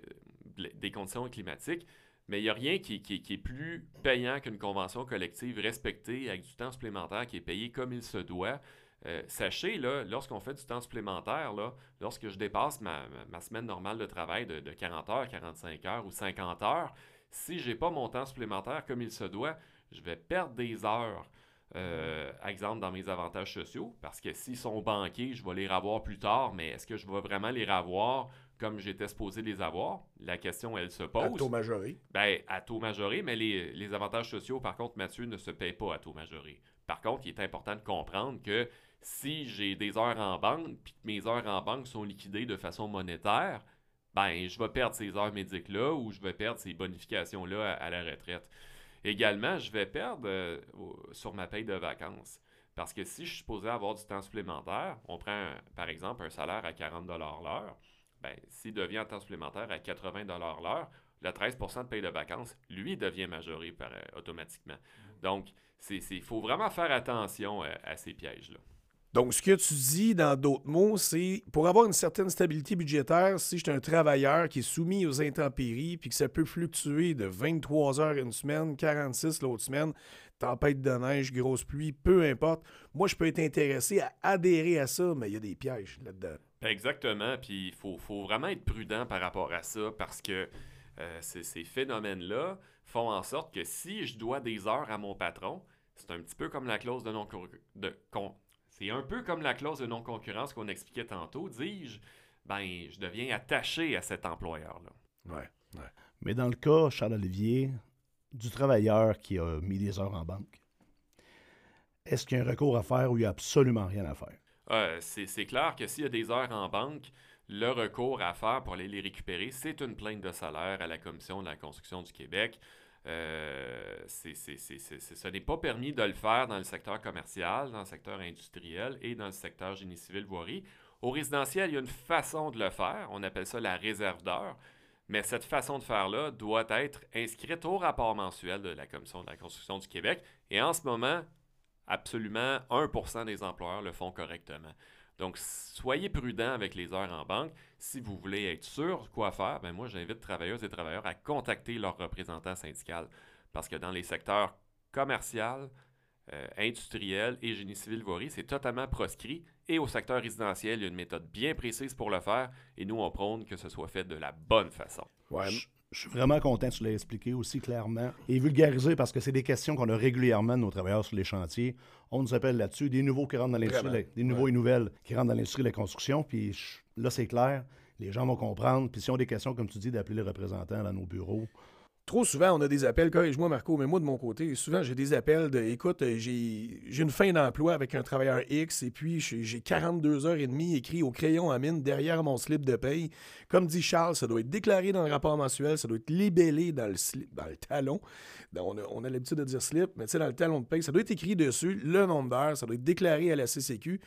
des 0.75 0.91
conditions 0.91 1.29
climatiques, 1.29 1.87
mais 2.27 2.41
il 2.41 2.45
n'y 2.45 2.49
a 2.51 2.55
rien 2.55 2.79
qui, 2.79 3.01
qui- 3.01 3.23
est 3.33 3.39
plus 3.39 3.87
payant 4.03 4.41
qu'une 4.41 4.59
convention 4.59 5.05
collective 5.05 5.59
respectée 5.59 6.29
avec 6.29 6.43
du 6.43 6.55
temps 6.57 6.73
supplémentaire 6.73 7.27
qui 7.27 7.37
est 7.39 7.41
payé 7.43 7.71
comme 7.71 7.93
il 7.93 8.03
se 8.03 8.19
doit. 8.19 8.61
Euh, 9.07 9.23
sachez, 9.29 9.79
là, 9.79 10.05
lorsqu'on 10.05 10.41
fait 10.41 10.55
du 10.55 10.65
temps 10.65 10.81
supplémentaire, 10.81 11.55
lorsque 12.01 12.29
je 12.29 12.37
dépasse 12.37 12.81
ma, 12.81 13.09
ma- 13.09 13.25
ma 13.31 13.41
semaine 13.41 13.65
normale 13.67 13.97
de 13.97 14.07
travail 14.07 14.45
de 14.45 14.59
40 14.73 15.09
heures, 15.09 15.29
45 15.29 15.85
heures 15.87 16.05
ou 16.07 16.11
50 16.11 16.63
heures, 16.63 16.93
si 17.31 17.59
je 17.59 17.69
n'ai 17.71 17.75
pas 17.75 17.91
mon 17.91 18.09
temps 18.09 18.27
supplémentaire 18.27 18.85
comme 18.87 19.03
il 19.03 19.11
se 19.11 19.25
doit, 19.25 19.57
je 19.93 20.01
vais 20.01 20.17
perdre 20.17 20.55
des 20.55 20.85
heures. 20.85 21.29
Euh, 21.77 22.33
exemple, 22.47 22.81
dans 22.81 22.91
mes 22.91 23.11
avantages 23.11 23.53
sociaux, 23.53 23.95
parce 24.01 24.23
que 24.23 24.33
s'ils 24.33 24.57
sont 24.57 24.81
banqués, 24.81 25.35
je 25.35 25.45
vais 25.45 25.55
les 25.55 25.69
revoir 25.69 26.03
plus 26.03 26.19
tard, 26.19 26.55
mais 26.55 26.69
est-ce 26.69 26.87
que 26.87 26.97
je 26.97 27.07
vais 27.07 27.21
vraiment 27.21 27.51
les 27.51 27.67
revoir 27.67 28.31
comme 28.59 28.79
j'étais 28.79 29.07
supposé 29.07 29.43
les 29.43 29.61
avoir? 29.61 30.01
La 30.19 30.39
question, 30.39 30.79
elle 30.79 30.91
se 30.91 31.03
À 31.03 31.09
pose. 31.09 31.37
taux 31.37 31.51
majoré. 31.51 31.99
Ben, 32.11 32.39
à 32.49 32.63
taux 32.63 32.79
majoré, 32.81 33.21
mais 33.21 33.37
les, 33.37 33.73
les 33.75 33.93
avantages 33.93 34.31
sociaux, 34.31 34.61
par 34.61 34.77
contre, 34.77 34.97
Mathieu, 34.97 35.27
ne 35.27 35.37
se 35.37 35.51
payent 35.51 35.75
pas 35.75 35.95
à 35.95 35.99
taux 35.99 36.15
majoré. 36.15 36.63
Par 36.87 37.03
contre, 37.03 37.27
il 37.27 37.31
est 37.31 37.41
important 37.41 37.77
de 37.77 37.83
comprendre 37.83 38.43
que 38.43 38.67
si 39.03 39.45
j'ai 39.47 39.77
des 39.77 39.99
heures 39.99 40.19
en 40.19 40.39
banque, 40.39 40.79
puis 40.83 40.95
que 40.95 40.99
mes 41.07 41.27
heures 41.27 41.47
en 41.47 41.61
banque 41.61 41.87
sont 41.87 42.03
liquidées 42.03 42.47
de 42.47 42.57
façon 42.57 42.89
monétaire, 42.89 43.63
ben, 44.19 44.49
je 44.49 44.59
vais 44.59 44.69
perdre 44.69 44.95
ces 44.97 45.17
heures 45.17 45.33
médiques-là 45.33 45.93
ou 45.95 46.11
je 46.13 46.21
vais 46.21 46.33
perdre 46.33 46.59
ces 46.61 46.75
bonifications-là 46.75 47.73
à, 47.73 47.75
à 47.75 47.91
la 47.91 48.03
retraite. 48.05 48.49
Également, 49.05 49.59
je 49.59 49.71
vais 49.73 49.87
perdre 49.87 50.29
euh, 50.29 50.61
sur 51.13 51.35
ma 51.35 51.47
paye 51.47 51.65
de 51.65 51.75
vacances. 51.75 52.41
Parce 52.75 52.93
que 52.93 53.05
si 53.05 53.25
je 53.25 53.31
suis 53.31 53.39
supposé 53.39 53.69
avoir 53.69 53.95
du 53.95 54.05
temps 54.07 54.23
supplémentaire, 54.23 54.99
on 55.09 55.19
prend 55.19 55.33
un- 55.33 55.61
par 55.77 55.89
exemple 55.89 56.23
un 56.25 56.31
salaire 56.31 56.65
à 56.65 56.73
40 56.73 57.07
l'heure, 57.09 57.77
ben, 58.21 58.37
s'il 58.49 58.75
devient 58.75 59.01
en 59.01 59.05
temps 59.05 59.21
supplémentaire 59.21 59.71
à 59.71 59.79
80 59.79 60.25
l'heure, 60.39 60.91
le 61.21 61.33
13% 61.33 61.85
de 61.85 61.89
paye 61.89 62.03
de 62.03 62.09
vacances, 62.09 62.57
lui, 62.71 62.97
devient 62.97 63.27
majoré 63.27 63.73
par, 63.73 63.93
euh, 63.93 64.19
automatiquement. 64.19 64.79
Donc, 65.23 65.49
il 65.91 66.23
faut 66.23 66.41
vraiment 66.41 66.71
faire 66.71 66.91
attention 66.93 67.65
euh, 67.65 67.75
à 67.85 67.97
ces 67.97 68.15
pièges-là. 68.15 68.59
Donc, 69.19 69.35
ce 69.35 69.43
que 69.43 69.57
tu 69.57 69.75
dis, 69.75 70.15
dans 70.15 70.39
d'autres 70.39 70.69
mots, 70.69 70.97
c'est 70.97 71.43
pour 71.51 71.67
avoir 71.67 71.87
une 71.87 71.93
certaine 71.93 72.31
stabilité 72.31 72.77
budgétaire, 72.77 73.41
si 73.41 73.59
je 73.59 73.65
suis 73.65 73.73
un 73.73 73.81
travailleur 73.81 74.49
qui 74.49 74.61
est 74.61 74.63
soumis 74.63 75.07
aux 75.07 75.21
intempéries, 75.21 75.97
puis 75.97 76.09
que 76.09 76.15
ça 76.15 76.29
peut 76.29 76.45
fluctuer 76.45 77.15
de 77.15 77.25
23 77.25 78.01
heures 78.01 78.17
une 78.17 78.31
semaine, 78.31 78.77
46 78.77 79.43
l'autre 79.43 79.65
semaine, 79.65 79.93
tempête 80.39 80.81
de 80.81 80.93
neige, 80.93 81.33
grosse 81.33 81.65
pluie, 81.65 81.91
peu 81.91 82.23
importe, 82.23 82.63
moi, 82.95 83.09
je 83.09 83.17
peux 83.17 83.27
être 83.27 83.41
intéressé 83.41 83.99
à 83.99 84.13
adhérer 84.23 84.79
à 84.79 84.87
ça, 84.87 85.13
mais 85.17 85.29
il 85.29 85.33
y 85.33 85.37
a 85.37 85.41
des 85.41 85.57
pièges 85.57 85.99
là-dedans. 86.05 86.37
Exactement, 86.63 87.37
puis 87.43 87.71
il 87.71 87.75
faut, 87.75 87.99
vraiment 88.23 88.47
être 88.47 88.65
prudent 88.65 89.05
par 89.05 89.21
rapport 89.21 89.53
à 89.53 89.65
ça 89.65 89.91
parce 89.99 90.23
que 90.23 90.49
euh, 91.01 91.19
ces, 91.23 91.65
phénomènes-là 91.65 92.57
font 92.85 93.11
en 93.11 93.25
sorte 93.25 93.53
que 93.53 93.65
si 93.65 94.07
je 94.07 94.17
dois 94.17 94.39
des 94.39 94.69
heures 94.69 94.89
à 94.89 94.97
mon 94.97 95.17
patron, 95.17 95.61
c'est 95.97 96.13
un 96.13 96.21
petit 96.21 96.37
peu 96.37 96.49
comme 96.49 96.69
la 96.69 96.79
clause 96.79 97.03
de 97.03 97.11
non 97.11 97.27
de 97.75 97.97
con- 98.13 98.37
c'est 98.79 98.91
un 98.91 99.03
peu 99.03 99.23
comme 99.23 99.43
la 99.43 99.55
clause 99.55 99.79
de 99.79 99.87
non-concurrence 99.87 100.53
qu'on 100.53 100.69
expliquait 100.69 101.07
tantôt, 101.07 101.49
dis-je, 101.49 101.99
ben 102.47 102.89
je 102.91 102.99
deviens 102.99 103.35
attaché 103.35 103.97
à 103.97 104.03
cet 104.03 104.25
employeur-là. 104.25 105.35
Ouais. 105.35 105.49
Mais 106.21 106.35
dans 106.35 106.49
le 106.49 106.55
cas, 106.55 106.91
Charles-Olivier, 106.91 107.71
du 108.33 108.51
travailleur 108.51 109.19
qui 109.19 109.39
a 109.39 109.61
mis 109.61 109.79
des 109.79 109.99
heures 109.99 110.15
en 110.15 110.25
banque, 110.25 110.63
est-ce 112.07 112.27
qu'il 112.27 112.39
y 112.39 112.41
a 112.41 112.45
un 112.45 112.49
recours 112.49 112.77
à 112.77 112.83
faire 112.83 113.13
ou 113.13 113.17
il 113.19 113.21
n'y 113.21 113.27
a 113.27 113.31
absolument 113.31 113.87
rien 113.87 114.05
à 114.05 114.15
faire? 114.15 114.37
Euh, 114.71 114.99
c'est 115.01 115.27
c'est 115.27 115.47
clair 115.47 115.77
que 115.77 115.87
s'il 115.87 116.05
y 116.05 116.07
a 116.07 116.11
des 116.11 116.31
heures 116.31 116.51
en 116.53 116.69
banque, 116.69 117.13
le 117.49 117.71
recours 117.71 118.21
à 118.21 118.35
faire 118.35 118.63
pour 118.63 118.75
aller 118.75 118.89
les 118.89 119.01
récupérer, 119.01 119.51
c'est 119.51 119.81
une 119.81 119.97
plainte 119.97 120.21
de 120.21 120.33
salaire 120.33 120.83
à 120.83 120.87
la 120.87 120.99
Commission 120.99 121.41
de 121.41 121.47
la 121.47 121.57
construction 121.57 122.03
du 122.03 122.13
Québec. 122.13 122.59
Euh, 123.07 124.05
ce 124.07 125.29
n'est 125.29 125.41
pas 125.41 125.57
permis 125.57 125.93
de 125.93 126.03
le 126.03 126.13
faire 126.13 126.47
dans 126.47 126.59
le 126.59 126.65
secteur 126.65 127.01
commercial, 127.01 127.71
dans 127.71 127.81
le 127.81 127.85
secteur 127.85 128.21
industriel 128.21 128.99
et 129.01 129.15
dans 129.15 129.27
le 129.27 129.33
secteur 129.33 129.75
génie 129.75 129.97
civil 129.97 130.25
voirie. 130.25 130.65
Au 131.01 131.11
résidentiel, 131.11 131.71
il 131.71 131.75
y 131.75 131.77
a 131.77 131.81
une 131.81 131.87
façon 131.87 132.51
de 132.51 132.59
le 132.59 132.71
faire. 132.71 133.09
On 133.11 133.23
appelle 133.23 133.47
ça 133.47 133.61
la 133.61 133.77
réserve 133.77 134.23
d'heures. 134.23 134.57
Mais 135.09 135.23
cette 135.23 135.45
façon 135.45 135.79
de 135.79 135.85
faire-là 135.85 136.31
doit 136.31 136.67
être 136.69 137.01
inscrite 137.15 137.65
au 137.65 137.79
rapport 137.79 138.15
mensuel 138.15 138.61
de 138.61 138.69
la 138.69 138.87
Commission 138.87 139.23
de 139.23 139.31
la 139.31 139.37
construction 139.37 139.79
du 139.79 139.89
Québec. 139.89 140.23
Et 140.51 140.61
en 140.61 140.75
ce 140.75 140.83
moment, 140.83 141.23
absolument 141.87 142.59
1% 142.71 143.25
des 143.25 143.43
employeurs 143.43 143.81
le 143.81 143.93
font 143.93 144.13
correctement. 144.13 144.73
Donc, 145.19 145.37
soyez 145.37 146.09
prudents 146.09 146.53
avec 146.53 146.75
les 146.75 146.93
heures 146.93 147.11
en 147.11 147.25
banque. 147.25 147.53
Si 147.79 148.01
vous 148.01 148.17
voulez 148.17 148.53
être 148.53 148.65
sûr 148.65 149.11
quoi 149.11 149.33
faire, 149.33 149.61
ben 149.61 149.73
moi, 149.73 149.89
j'invite 149.89 150.21
travailleuses 150.21 150.63
et 150.63 150.69
travailleurs 150.69 151.07
à 151.07 151.15
contacter 151.15 151.75
leur 151.75 151.97
représentant 151.97 152.55
syndical. 152.55 153.09
Parce 153.53 153.69
que 153.69 153.77
dans 153.77 153.91
les 153.91 154.05
secteurs 154.05 154.57
commerciaux, 154.93 155.71
euh, 156.33 156.47
industriel 156.59 157.39
et 157.41 157.55
génie 157.55 157.75
civil 157.75 158.03
voirie, 158.03 158.31
c'est 158.31 158.45
totalement 158.45 158.87
proscrit. 158.87 159.45
Et 159.67 159.79
au 159.79 159.89
secteur 159.89 160.23
résidentiel, 160.23 160.79
il 160.79 160.83
y 160.83 160.85
a 160.85 160.89
une 160.89 160.95
méthode 160.95 161.27
bien 161.31 161.55
précise 161.55 161.95
pour 161.95 162.11
le 162.11 162.21
faire. 162.21 162.51
Et 162.77 162.85
nous, 162.85 163.01
on 163.01 163.11
prône 163.11 163.45
que 163.45 163.57
ce 163.57 163.69
soit 163.69 163.89
fait 163.89 164.05
de 164.05 164.15
la 164.15 164.33
bonne 164.33 164.71
façon. 164.71 165.07
Ouais. 165.31 165.51
Je, 165.51 165.67
je 165.91 166.01
suis 166.01 166.11
vraiment 166.11 166.39
content 166.39 166.69
que 166.69 166.75
tu 166.75 166.85
l'aies 166.85 166.93
expliqué 166.95 167.33
aussi 167.33 167.61
clairement 167.61 168.11
et 168.29 168.39
vulgarisé 168.39 168.95
parce 168.95 169.11
que 169.11 169.21
c'est 169.21 169.33
des 169.33 169.43
questions 169.43 169.75
qu'on 169.75 169.89
a 169.89 169.97
régulièrement 169.97 170.55
de 170.57 170.63
nos 170.63 170.71
travailleurs 170.71 171.05
sur 171.05 171.17
les 171.17 171.25
chantiers. 171.25 171.77
On 172.11 172.23
nous 172.23 172.35
appelle 172.35 172.59
là-dessus, 172.59 172.91
des 172.91 173.03
nouveaux 173.03 173.27
qui 173.27 173.37
rentrent 173.39 173.53
dans 173.53 173.59
l'industrie, 173.59 174.07
des 174.15 174.25
nouveaux 174.25 174.49
et 174.49 174.53
nouvelles 174.53 174.91
qui 175.05 175.15
rentrent 175.15 175.29
dans 175.29 175.35
l'industrie 175.35 175.63
de 175.63 175.69
la 175.69 175.73
construction. 175.73 176.23
Puis 176.23 176.53
je- 176.53 176.79
là, 177.03 177.09
c'est 177.11 177.27
clair, 177.27 177.65
les 178.01 178.13
gens 178.13 178.27
vont 178.27 178.37
comprendre. 178.37 178.91
Puis 178.91 179.01
si 179.01 179.11
on 179.11 179.15
a 179.15 179.19
des 179.19 179.27
questions, 179.27 179.55
comme 179.55 179.69
tu 179.69 179.79
dis, 179.79 179.91
d'appeler 179.91 180.17
les 180.17 180.23
représentants 180.23 180.83
dans 180.83 180.93
nos 180.93 181.07
bureaux. 181.07 181.47
Trop 182.09 182.25
souvent, 182.25 182.57
on 182.57 182.61
a 182.63 182.69
des 182.69 182.87
appels, 182.87 183.11
corrige-moi 183.11 183.51
Marco, 183.51 183.77
mais 183.77 183.85
moi 183.85 184.01
de 184.01 184.07
mon 184.07 184.17
côté, 184.17 184.55
souvent 184.55 184.83
j'ai 184.83 184.95
des 184.95 185.13
appels 185.13 185.51
de 185.51 185.59
écoute, 185.59 186.01
euh, 186.01 186.17
j'ai 186.17 187.03
une 187.03 187.11
fin 187.11 187.31
d'emploi 187.35 187.75
avec 187.75 187.95
un 187.95 188.03
travailleur 188.03 188.41
X 188.51 188.83
et 188.83 188.91
puis 188.91 189.21
j'ai 189.21 189.43
j'ai 189.43 189.61
42 189.61 190.25
heures 190.25 190.39
et 190.39 190.47
demie 190.47 190.75
écrit 190.75 191.03
au 191.03 191.11
crayon 191.11 191.51
à 191.51 191.59
mine 191.59 191.83
derrière 191.83 192.25
mon 192.25 192.39
slip 192.39 192.65
de 192.65 192.77
paye. 192.77 193.11
Comme 193.51 193.67
dit 193.67 193.83
Charles, 193.83 194.17
ça 194.17 194.27
doit 194.27 194.41
être 194.41 194.49
déclaré 194.49 194.91
dans 194.91 195.05
le 195.05 195.11
rapport 195.13 195.37
mensuel, 195.37 195.77
ça 195.77 195.87
doit 195.87 195.99
être 195.99 196.09
libellé 196.09 196.73
dans 196.73 196.87
le, 196.87 196.97
slip, 196.97 197.29
dans 197.35 197.45
le 197.45 197.59
talon. 197.59 198.01
Ben, 198.55 198.63
on 198.63 199.05
a, 199.05 199.11
l'habitude 199.11 199.37
de 199.37 199.45
dire 199.45 199.61
slip, 199.61 199.91
mais 199.97 200.07
tu 200.07 200.13
sais, 200.13 200.19
dans 200.19 200.29
le 200.29 200.35
talon 200.35 200.61
de 200.61 200.65
paye, 200.65 200.83
ça 200.83 200.93
doit 200.93 201.03
être 201.03 201.11
écrit 201.11 201.37
dessus, 201.37 201.75
le 201.75 202.07
nombre 202.07 202.31
d'heures, 202.31 202.57
ça 202.57 202.65
doit 202.65 202.77
être 202.77 202.85
déclaré 202.85 203.33
à 203.33 203.37
la 203.37 203.47
CCQ. 203.47 204.01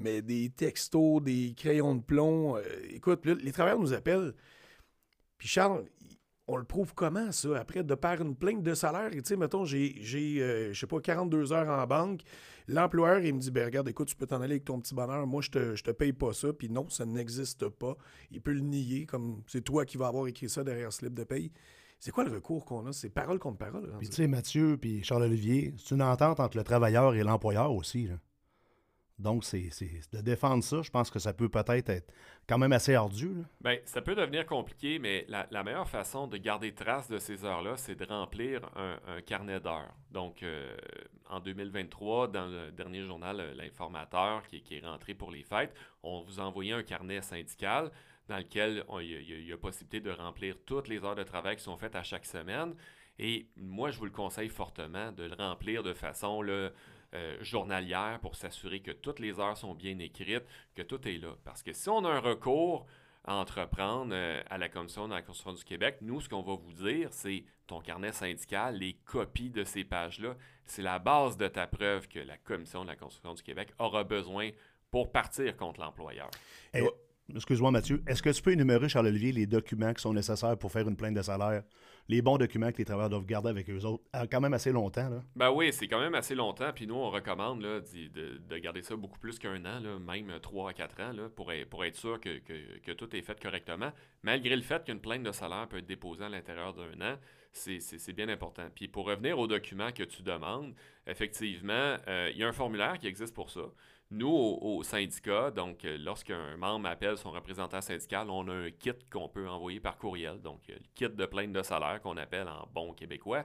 Mais 0.00 0.22
des 0.22 0.50
textos, 0.50 1.22
des 1.22 1.54
crayons 1.56 1.94
de 1.94 2.02
plomb, 2.02 2.56
euh, 2.56 2.62
écoute, 2.90 3.24
les 3.24 3.52
travailleurs 3.52 3.78
nous 3.78 3.92
appellent. 3.92 4.34
Puis 5.38 5.46
Charles, 5.46 5.84
on 6.46 6.56
le 6.56 6.64
prouve 6.64 6.94
comment, 6.94 7.32
ça? 7.32 7.58
Après, 7.58 7.82
de 7.82 7.94
par 7.94 8.20
une 8.20 8.36
plainte 8.36 8.62
de 8.62 8.74
salaire, 8.74 9.12
et 9.12 9.22
tu 9.22 9.28
sais, 9.28 9.36
mettons, 9.36 9.64
j'ai, 9.64 9.96
j'ai 10.00 10.42
euh, 10.42 10.72
je 10.72 10.78
sais 10.80 10.86
pas, 10.86 11.00
42 11.00 11.52
heures 11.52 11.68
en 11.68 11.86
banque. 11.86 12.20
L'employeur, 12.68 13.20
il 13.20 13.34
me 13.34 13.40
dit, 13.40 13.50
ben 13.50 13.64
regarde, 13.64 13.88
écoute, 13.88 14.08
tu 14.08 14.16
peux 14.16 14.26
t'en 14.26 14.40
aller 14.40 14.54
avec 14.54 14.64
ton 14.64 14.80
petit 14.80 14.94
bonheur. 14.94 15.26
Moi, 15.26 15.42
je 15.42 15.50
te, 15.50 15.74
je 15.74 15.82
te 15.82 15.90
paye 15.90 16.12
pas 16.12 16.32
ça. 16.32 16.52
Puis 16.52 16.68
non, 16.68 16.88
ça 16.88 17.06
n'existe 17.06 17.68
pas. 17.68 17.96
Il 18.30 18.40
peut 18.40 18.52
le 18.52 18.60
nier, 18.60 19.06
comme 19.06 19.42
c'est 19.46 19.62
toi 19.62 19.84
qui 19.84 19.96
vas 19.96 20.08
avoir 20.08 20.26
écrit 20.26 20.48
ça 20.48 20.64
derrière 20.64 20.92
ce 20.92 20.98
slip 21.00 21.14
de 21.14 21.24
paye. 21.24 21.50
C'est 21.98 22.10
quoi 22.10 22.24
le 22.24 22.32
recours 22.32 22.64
qu'on 22.66 22.86
a? 22.86 22.92
C'est 22.92 23.08
parole 23.08 23.38
contre 23.38 23.58
parole. 23.58 23.90
Puis 23.98 24.08
tu 24.08 24.16
sais, 24.16 24.26
Mathieu 24.26 24.76
puis 24.76 25.02
Charles-Olivier, 25.02 25.74
c'est 25.78 25.94
une 25.94 26.02
entente 26.02 26.40
entre 26.40 26.56
le 26.58 26.64
travailleur 26.64 27.14
et 27.14 27.22
l'employeur 27.22 27.72
aussi. 27.72 28.06
là. 28.06 28.16
Donc, 29.18 29.44
c'est 29.44 29.70
de 30.12 30.20
défendre 30.20 30.64
ça, 30.64 30.82
je 30.82 30.90
pense 30.90 31.08
que 31.08 31.20
ça 31.20 31.32
peut 31.32 31.48
peut-être 31.48 31.88
être 31.88 32.12
quand 32.48 32.58
même 32.58 32.72
assez 32.72 32.94
ardu. 32.94 33.32
là. 33.34 33.42
Ben, 33.60 33.78
ça 33.84 34.02
peut 34.02 34.16
devenir 34.16 34.44
compliqué, 34.44 34.98
mais 34.98 35.24
la, 35.28 35.62
meilleure 35.62 35.88
façon 35.88 36.26
de 36.26 36.36
garder 36.36 36.74
trace 36.74 37.08
de 37.08 37.18
ces 37.18 37.44
heures-là, 37.44 37.76
c'est 37.76 37.94
de 37.94 38.04
remplir 38.04 38.68
un, 38.76 39.20
carnet 39.22 39.60
d'heures. 39.60 39.94
Donc, 40.10 40.42
euh, 40.42 40.76
en 41.30 41.38
2023, 41.38 42.28
dans 42.28 42.46
le 42.46 42.72
dernier 42.72 43.02
journal, 43.02 43.38
euh, 43.38 43.54
L'Informateur, 43.54 44.42
qui, 44.48 44.62
est- 44.70 44.84
rentré 44.84 45.14
pour 45.14 45.30
les 45.30 45.44
fêtes, 45.44 45.74
on 46.02 46.22
vous 46.22 46.40
envoyait 46.40 46.72
un 46.72 46.82
carnet 46.82 47.22
syndical 47.22 47.90
dans 48.28 48.38
lequel 48.38 48.84
il 49.00 49.22
y, 49.22 49.44
y 49.46 49.52
a 49.52 49.56
possibilité 49.56 50.00
de 50.00 50.10
remplir 50.10 50.56
toutes 50.66 50.88
les 50.88 51.04
heures 51.04 51.14
de 51.14 51.22
travail 51.22 51.56
qui 51.56 51.62
sont 51.62 51.76
faites 51.76 51.94
à 51.94 52.02
chaque 52.02 52.26
semaine. 52.26 52.74
Et 53.18 53.48
moi, 53.56 53.90
je 53.90 53.98
vous 53.98 54.06
le 54.06 54.10
conseille 54.10 54.48
fortement 54.48 55.12
de 55.12 55.24
le 55.24 55.34
remplir 55.34 55.82
de 55.82 55.94
façon 55.94 56.42
là, 56.42 56.70
euh, 57.14 57.36
journalière 57.40 58.18
pour 58.20 58.34
s'assurer 58.34 58.80
que 58.80 58.90
toutes 58.90 59.20
les 59.20 59.38
heures 59.38 59.56
sont 59.56 59.74
bien 59.74 59.98
écrites, 59.98 60.44
que 60.74 60.82
tout 60.82 61.06
est 61.06 61.18
là. 61.18 61.34
Parce 61.44 61.62
que 61.62 61.72
si 61.72 61.88
on 61.88 62.04
a 62.04 62.08
un 62.08 62.20
recours 62.20 62.86
à 63.24 63.36
entreprendre 63.36 64.12
euh, 64.14 64.42
à 64.50 64.58
la 64.58 64.68
Commission 64.68 65.08
de 65.08 65.14
la 65.14 65.22
construction 65.22 65.52
du 65.52 65.64
Québec, 65.64 65.98
nous, 66.00 66.20
ce 66.20 66.28
qu'on 66.28 66.42
va 66.42 66.54
vous 66.54 66.72
dire, 66.72 67.08
c'est 67.12 67.44
ton 67.66 67.80
carnet 67.80 68.12
syndical, 68.12 68.76
les 68.76 68.94
copies 69.04 69.50
de 69.50 69.64
ces 69.64 69.84
pages-là, 69.84 70.36
c'est 70.66 70.82
la 70.82 70.98
base 70.98 71.36
de 71.36 71.48
ta 71.48 71.66
preuve 71.66 72.08
que 72.08 72.18
la 72.18 72.36
Commission 72.36 72.82
de 72.82 72.88
la 72.88 72.96
construction 72.96 73.34
du 73.34 73.42
Québec 73.42 73.70
aura 73.78 74.04
besoin 74.04 74.50
pour 74.90 75.10
partir 75.10 75.56
contre 75.56 75.80
l'employeur. 75.80 76.30
Eh, 76.74 76.82
Excuse-moi, 77.32 77.70
Mathieu. 77.70 78.02
Est-ce 78.06 78.22
que 78.22 78.28
tu 78.28 78.42
peux 78.42 78.52
énumérer, 78.52 78.88
Charles-Olivier, 78.88 79.32
les 79.32 79.46
documents 79.46 79.94
qui 79.94 80.02
sont 80.02 80.12
nécessaires 80.12 80.58
pour 80.58 80.70
faire 80.70 80.86
une 80.86 80.96
plainte 80.96 81.14
de 81.14 81.22
salaire? 81.22 81.62
Les 82.06 82.20
bons 82.20 82.36
documents 82.36 82.70
que 82.70 82.76
les 82.76 82.84
travailleurs 82.84 83.08
doivent 83.08 83.24
garder 83.24 83.48
avec 83.48 83.70
eux 83.70 83.82
autres, 83.86 84.04
euh, 84.14 84.26
quand 84.30 84.42
même 84.42 84.52
assez 84.52 84.72
longtemps. 84.72 85.08
Là. 85.08 85.22
Ben 85.34 85.50
oui, 85.50 85.72
c'est 85.72 85.88
quand 85.88 86.00
même 86.00 86.14
assez 86.14 86.34
longtemps. 86.34 86.70
Puis 86.74 86.86
nous, 86.86 86.94
on 86.94 87.10
recommande 87.10 87.62
de, 87.62 87.82
de 88.46 88.58
garder 88.58 88.82
ça 88.82 88.94
beaucoup 88.94 89.18
plus 89.18 89.38
qu'un 89.38 89.64
an, 89.64 89.80
même 90.00 90.38
3 90.40 90.70
à 90.70 90.72
4 90.74 91.00
ans, 91.00 91.12
pour, 91.34 91.50
être, 91.50 91.96
sûr 91.96 92.20
que, 92.20 92.92
tout 92.92 93.16
est 93.16 93.22
fait 93.22 93.40
correctement. 93.40 93.90
Malgré 94.22 94.54
le 94.54 94.62
fait 94.62 94.84
qu'une 94.84 95.00
plainte 95.00 95.22
de 95.22 95.32
salaire 95.32 95.66
peut 95.66 95.78
être 95.78 95.86
déposée 95.86 96.24
à 96.24 96.28
l'intérieur 96.28 96.74
d'un 96.74 97.00
an, 97.00 97.16
c'est 97.52 98.12
bien 98.12 98.28
important. 98.28 98.64
Puis 98.74 98.88
pour 98.88 99.06
revenir 99.06 99.38
aux 99.38 99.46
documents 99.46 99.92
que 99.92 100.02
tu 100.02 100.22
demandes, 100.22 100.74
effectivement, 101.06 101.96
euh, 102.06 102.30
il 102.32 102.38
y 102.38 102.44
a 102.44 102.48
un 102.48 102.52
formulaire 102.52 102.98
qui 102.98 103.06
existe 103.06 103.32
pour 103.32 103.50
ça. 103.50 103.62
Nous, 104.10 104.28
au, 104.28 104.82
syndicat, 104.84 105.50
donc 105.50 105.84
euh, 105.84 105.96
lorsqu'un 105.98 106.56
membre 106.56 106.88
appelle 106.88 107.16
son 107.18 107.30
représentant 107.32 107.80
syndical, 107.80 108.30
on 108.30 108.46
a 108.48 108.52
un 108.54 108.70
kit 108.70 108.92
qu'on 109.10 109.28
peut 109.28 109.48
envoyer 109.48 109.80
par 109.80 109.96
courriel. 109.96 110.40
Donc, 110.40 110.60
euh, 110.70 110.74
le 110.74 110.86
kit 110.94 111.08
de 111.08 111.26
plainte 111.26 111.52
de 111.52 111.62
salaire 111.62 112.00
qu'on 112.00 112.16
appelle 112.16 112.46
en 112.48 112.68
bon 112.72 112.92
québécois. 112.92 113.44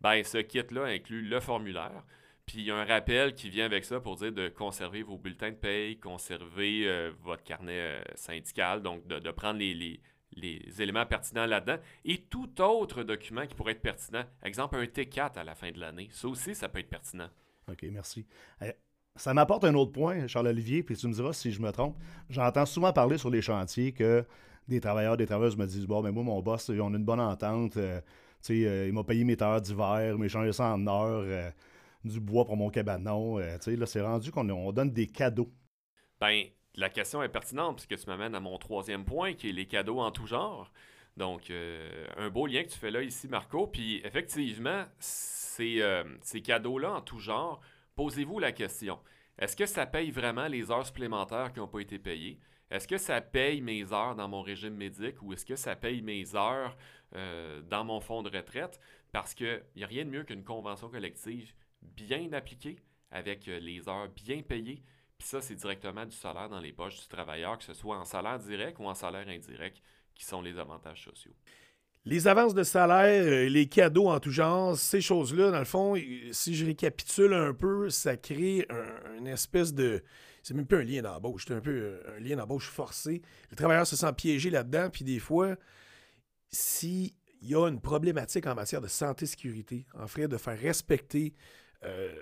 Ben, 0.00 0.24
ce 0.24 0.38
kit-là 0.38 0.84
inclut 0.84 1.22
le 1.22 1.40
formulaire. 1.40 2.02
Puis 2.46 2.58
il 2.58 2.64
y 2.64 2.70
a 2.70 2.76
un 2.76 2.84
rappel 2.84 3.34
qui 3.34 3.50
vient 3.50 3.66
avec 3.66 3.84
ça 3.84 4.00
pour 4.00 4.16
dire 4.16 4.32
de 4.32 4.48
conserver 4.48 5.02
vos 5.02 5.18
bulletins 5.18 5.50
de 5.50 5.56
paye, 5.56 5.98
conserver 5.98 6.88
euh, 6.88 7.12
votre 7.22 7.44
carnet 7.44 8.02
syndical, 8.14 8.82
donc 8.82 9.06
de, 9.06 9.18
de 9.18 9.30
prendre 9.30 9.58
les, 9.58 9.74
les- 9.74 10.00
les 10.36 10.82
éléments 10.82 11.06
pertinents 11.06 11.46
là-dedans 11.46 11.78
et 12.04 12.18
tout 12.18 12.60
autre 12.60 13.02
document 13.02 13.46
qui 13.46 13.54
pourrait 13.54 13.72
être 13.72 13.82
pertinent. 13.82 14.24
Exemple, 14.42 14.76
un 14.76 14.84
T4 14.84 15.38
à 15.38 15.44
la 15.44 15.54
fin 15.54 15.70
de 15.70 15.80
l'année. 15.80 16.08
Ça 16.12 16.28
aussi, 16.28 16.54
ça 16.54 16.68
peut 16.68 16.78
être 16.80 16.90
pertinent. 16.90 17.28
OK, 17.68 17.82
merci. 17.90 18.26
Ça 19.18 19.34
m'apporte 19.34 19.64
un 19.64 19.74
autre 19.74 19.92
point, 19.92 20.26
Charles-Olivier, 20.26 20.82
puis 20.82 20.96
tu 20.96 21.08
me 21.08 21.12
diras 21.12 21.32
si 21.32 21.52
je 21.52 21.60
me 21.60 21.70
trompe. 21.72 21.96
J'entends 22.30 22.66
souvent 22.66 22.92
parler 22.92 23.18
sur 23.18 23.30
les 23.30 23.42
chantiers 23.42 23.92
que 23.92 24.24
des 24.68 24.80
travailleurs, 24.80 25.16
des 25.16 25.26
travailleuses 25.26 25.56
me 25.56 25.66
disent 25.66 25.86
Bon, 25.86 26.02
mais 26.02 26.12
moi, 26.12 26.22
mon 26.22 26.40
boss, 26.40 26.70
on 26.70 26.94
a 26.94 26.96
une 26.96 27.04
bonne 27.04 27.20
entente. 27.20 27.76
euh, 27.76 28.00
tu 28.42 28.62
sais, 28.62 28.66
euh, 28.66 28.86
il 28.86 28.92
m'a 28.92 29.02
payé 29.02 29.24
mes 29.24 29.40
heures 29.42 29.60
d'hiver, 29.60 30.12
il 30.12 30.18
m'a 30.18 30.26
échangé 30.26 30.52
ça 30.52 30.72
en 30.72 30.86
heures, 30.86 31.52
du 32.04 32.20
bois 32.20 32.44
pour 32.44 32.56
mon 32.56 32.70
cabanon. 32.70 33.38
euh, 33.38 33.56
tu 33.58 33.72
sais, 33.72 33.76
là, 33.76 33.86
c'est 33.86 34.00
rendu 34.00 34.30
qu'on 34.30 34.48
on 34.48 34.72
donne 34.72 34.92
des 34.92 35.06
cadeaux. 35.06 35.50
Ben, 36.20 36.44
la 36.76 36.88
question 36.88 37.22
est 37.22 37.28
pertinente 37.28 37.76
puisque 37.84 38.02
tu 38.02 38.08
m'amènes 38.08 38.34
à 38.34 38.40
mon 38.40 38.56
troisième 38.58 39.04
point 39.04 39.34
qui 39.34 39.48
est 39.48 39.52
les 39.52 39.66
cadeaux 39.66 39.98
en 39.98 40.12
tout 40.12 40.26
genre. 40.26 40.70
Donc, 41.16 41.50
un 42.16 42.30
beau 42.30 42.46
lien 42.46 42.62
que 42.62 42.68
tu 42.68 42.78
fais 42.78 42.92
là 42.92 43.02
ici, 43.02 43.26
Marco. 43.26 43.66
Puis, 43.66 44.00
effectivement, 44.04 44.84
ces 45.00 45.82
cadeaux-là 46.44 46.92
en 46.92 47.00
tout 47.00 47.18
genre, 47.18 47.60
posez-vous 47.98 48.38
la 48.38 48.52
question. 48.52 49.00
Est-ce 49.40 49.56
que 49.56 49.66
ça 49.66 49.84
paye 49.84 50.12
vraiment 50.12 50.46
les 50.46 50.70
heures 50.70 50.86
supplémentaires 50.86 51.52
qui 51.52 51.58
n'ont 51.58 51.66
pas 51.66 51.80
été 51.80 51.98
payées? 51.98 52.38
Est-ce 52.70 52.86
que 52.86 52.96
ça 52.96 53.20
paye 53.20 53.60
mes 53.60 53.92
heures 53.92 54.14
dans 54.14 54.28
mon 54.28 54.40
régime 54.40 54.74
médic 54.74 55.20
ou 55.20 55.32
est-ce 55.32 55.44
que 55.44 55.56
ça 55.56 55.74
paye 55.74 56.00
mes 56.00 56.36
heures 56.36 56.76
euh, 57.16 57.60
dans 57.62 57.82
mon 57.82 57.98
fonds 57.98 58.22
de 58.22 58.30
retraite? 58.30 58.78
Parce 59.10 59.34
qu'il 59.34 59.64
n'y 59.74 59.82
a 59.82 59.88
rien 59.88 60.04
de 60.04 60.10
mieux 60.10 60.22
qu'une 60.22 60.44
convention 60.44 60.88
collective 60.88 61.52
bien 61.82 62.32
appliquée, 62.32 62.76
avec 63.10 63.48
euh, 63.48 63.58
les 63.58 63.88
heures 63.88 64.08
bien 64.10 64.42
payées. 64.42 64.80
Puis 65.18 65.26
ça, 65.26 65.40
c'est 65.40 65.56
directement 65.56 66.06
du 66.06 66.14
salaire 66.14 66.48
dans 66.48 66.60
les 66.60 66.72
poches 66.72 67.00
du 67.00 67.08
travailleur, 67.08 67.58
que 67.58 67.64
ce 67.64 67.74
soit 67.74 67.98
en 67.98 68.04
salaire 68.04 68.38
direct 68.38 68.78
ou 68.78 68.84
en 68.84 68.94
salaire 68.94 69.26
indirect, 69.26 69.82
qui 70.14 70.24
sont 70.24 70.40
les 70.40 70.56
avantages 70.56 71.02
sociaux. 71.02 71.34
Les 72.10 72.26
avances 72.26 72.54
de 72.54 72.62
salaire, 72.62 73.22
euh, 73.26 73.48
les 73.48 73.66
cadeaux 73.66 74.08
en 74.08 74.18
tout 74.18 74.30
genre, 74.30 74.76
ces 74.78 75.02
choses-là, 75.02 75.50
dans 75.50 75.58
le 75.58 75.64
fond, 75.66 75.94
euh, 75.94 76.00
si 76.32 76.54
je 76.54 76.64
récapitule 76.64 77.34
un 77.34 77.52
peu, 77.52 77.90
ça 77.90 78.16
crée 78.16 78.66
un- 78.70 79.18
une 79.18 79.26
espèce 79.26 79.74
de. 79.74 80.02
C'est 80.42 80.54
même 80.54 80.66
pas 80.66 80.76
un 80.76 80.84
lien 80.84 81.02
d'embauche, 81.02 81.44
c'est 81.46 81.52
un 81.54 81.60
peu 81.60 81.70
euh, 81.70 82.16
un 82.16 82.20
lien 82.20 82.36
d'embauche 82.36 82.68
forcé. 82.70 83.20
Le 83.50 83.56
travailleur 83.56 83.86
se 83.86 83.94
sent 83.96 84.10
piégé 84.16 84.48
là-dedans, 84.48 84.88
puis 84.90 85.04
des 85.04 85.18
fois, 85.18 85.56
s'il 86.50 87.10
y 87.42 87.54
a 87.54 87.68
une 87.68 87.80
problématique 87.80 88.46
en 88.46 88.54
matière 88.54 88.80
de 88.80 88.88
santé-sécurité, 88.88 89.84
en 89.92 90.06
fait, 90.06 90.28
de 90.28 90.38
faire 90.38 90.58
respecter, 90.58 91.34
euh, 91.84 92.12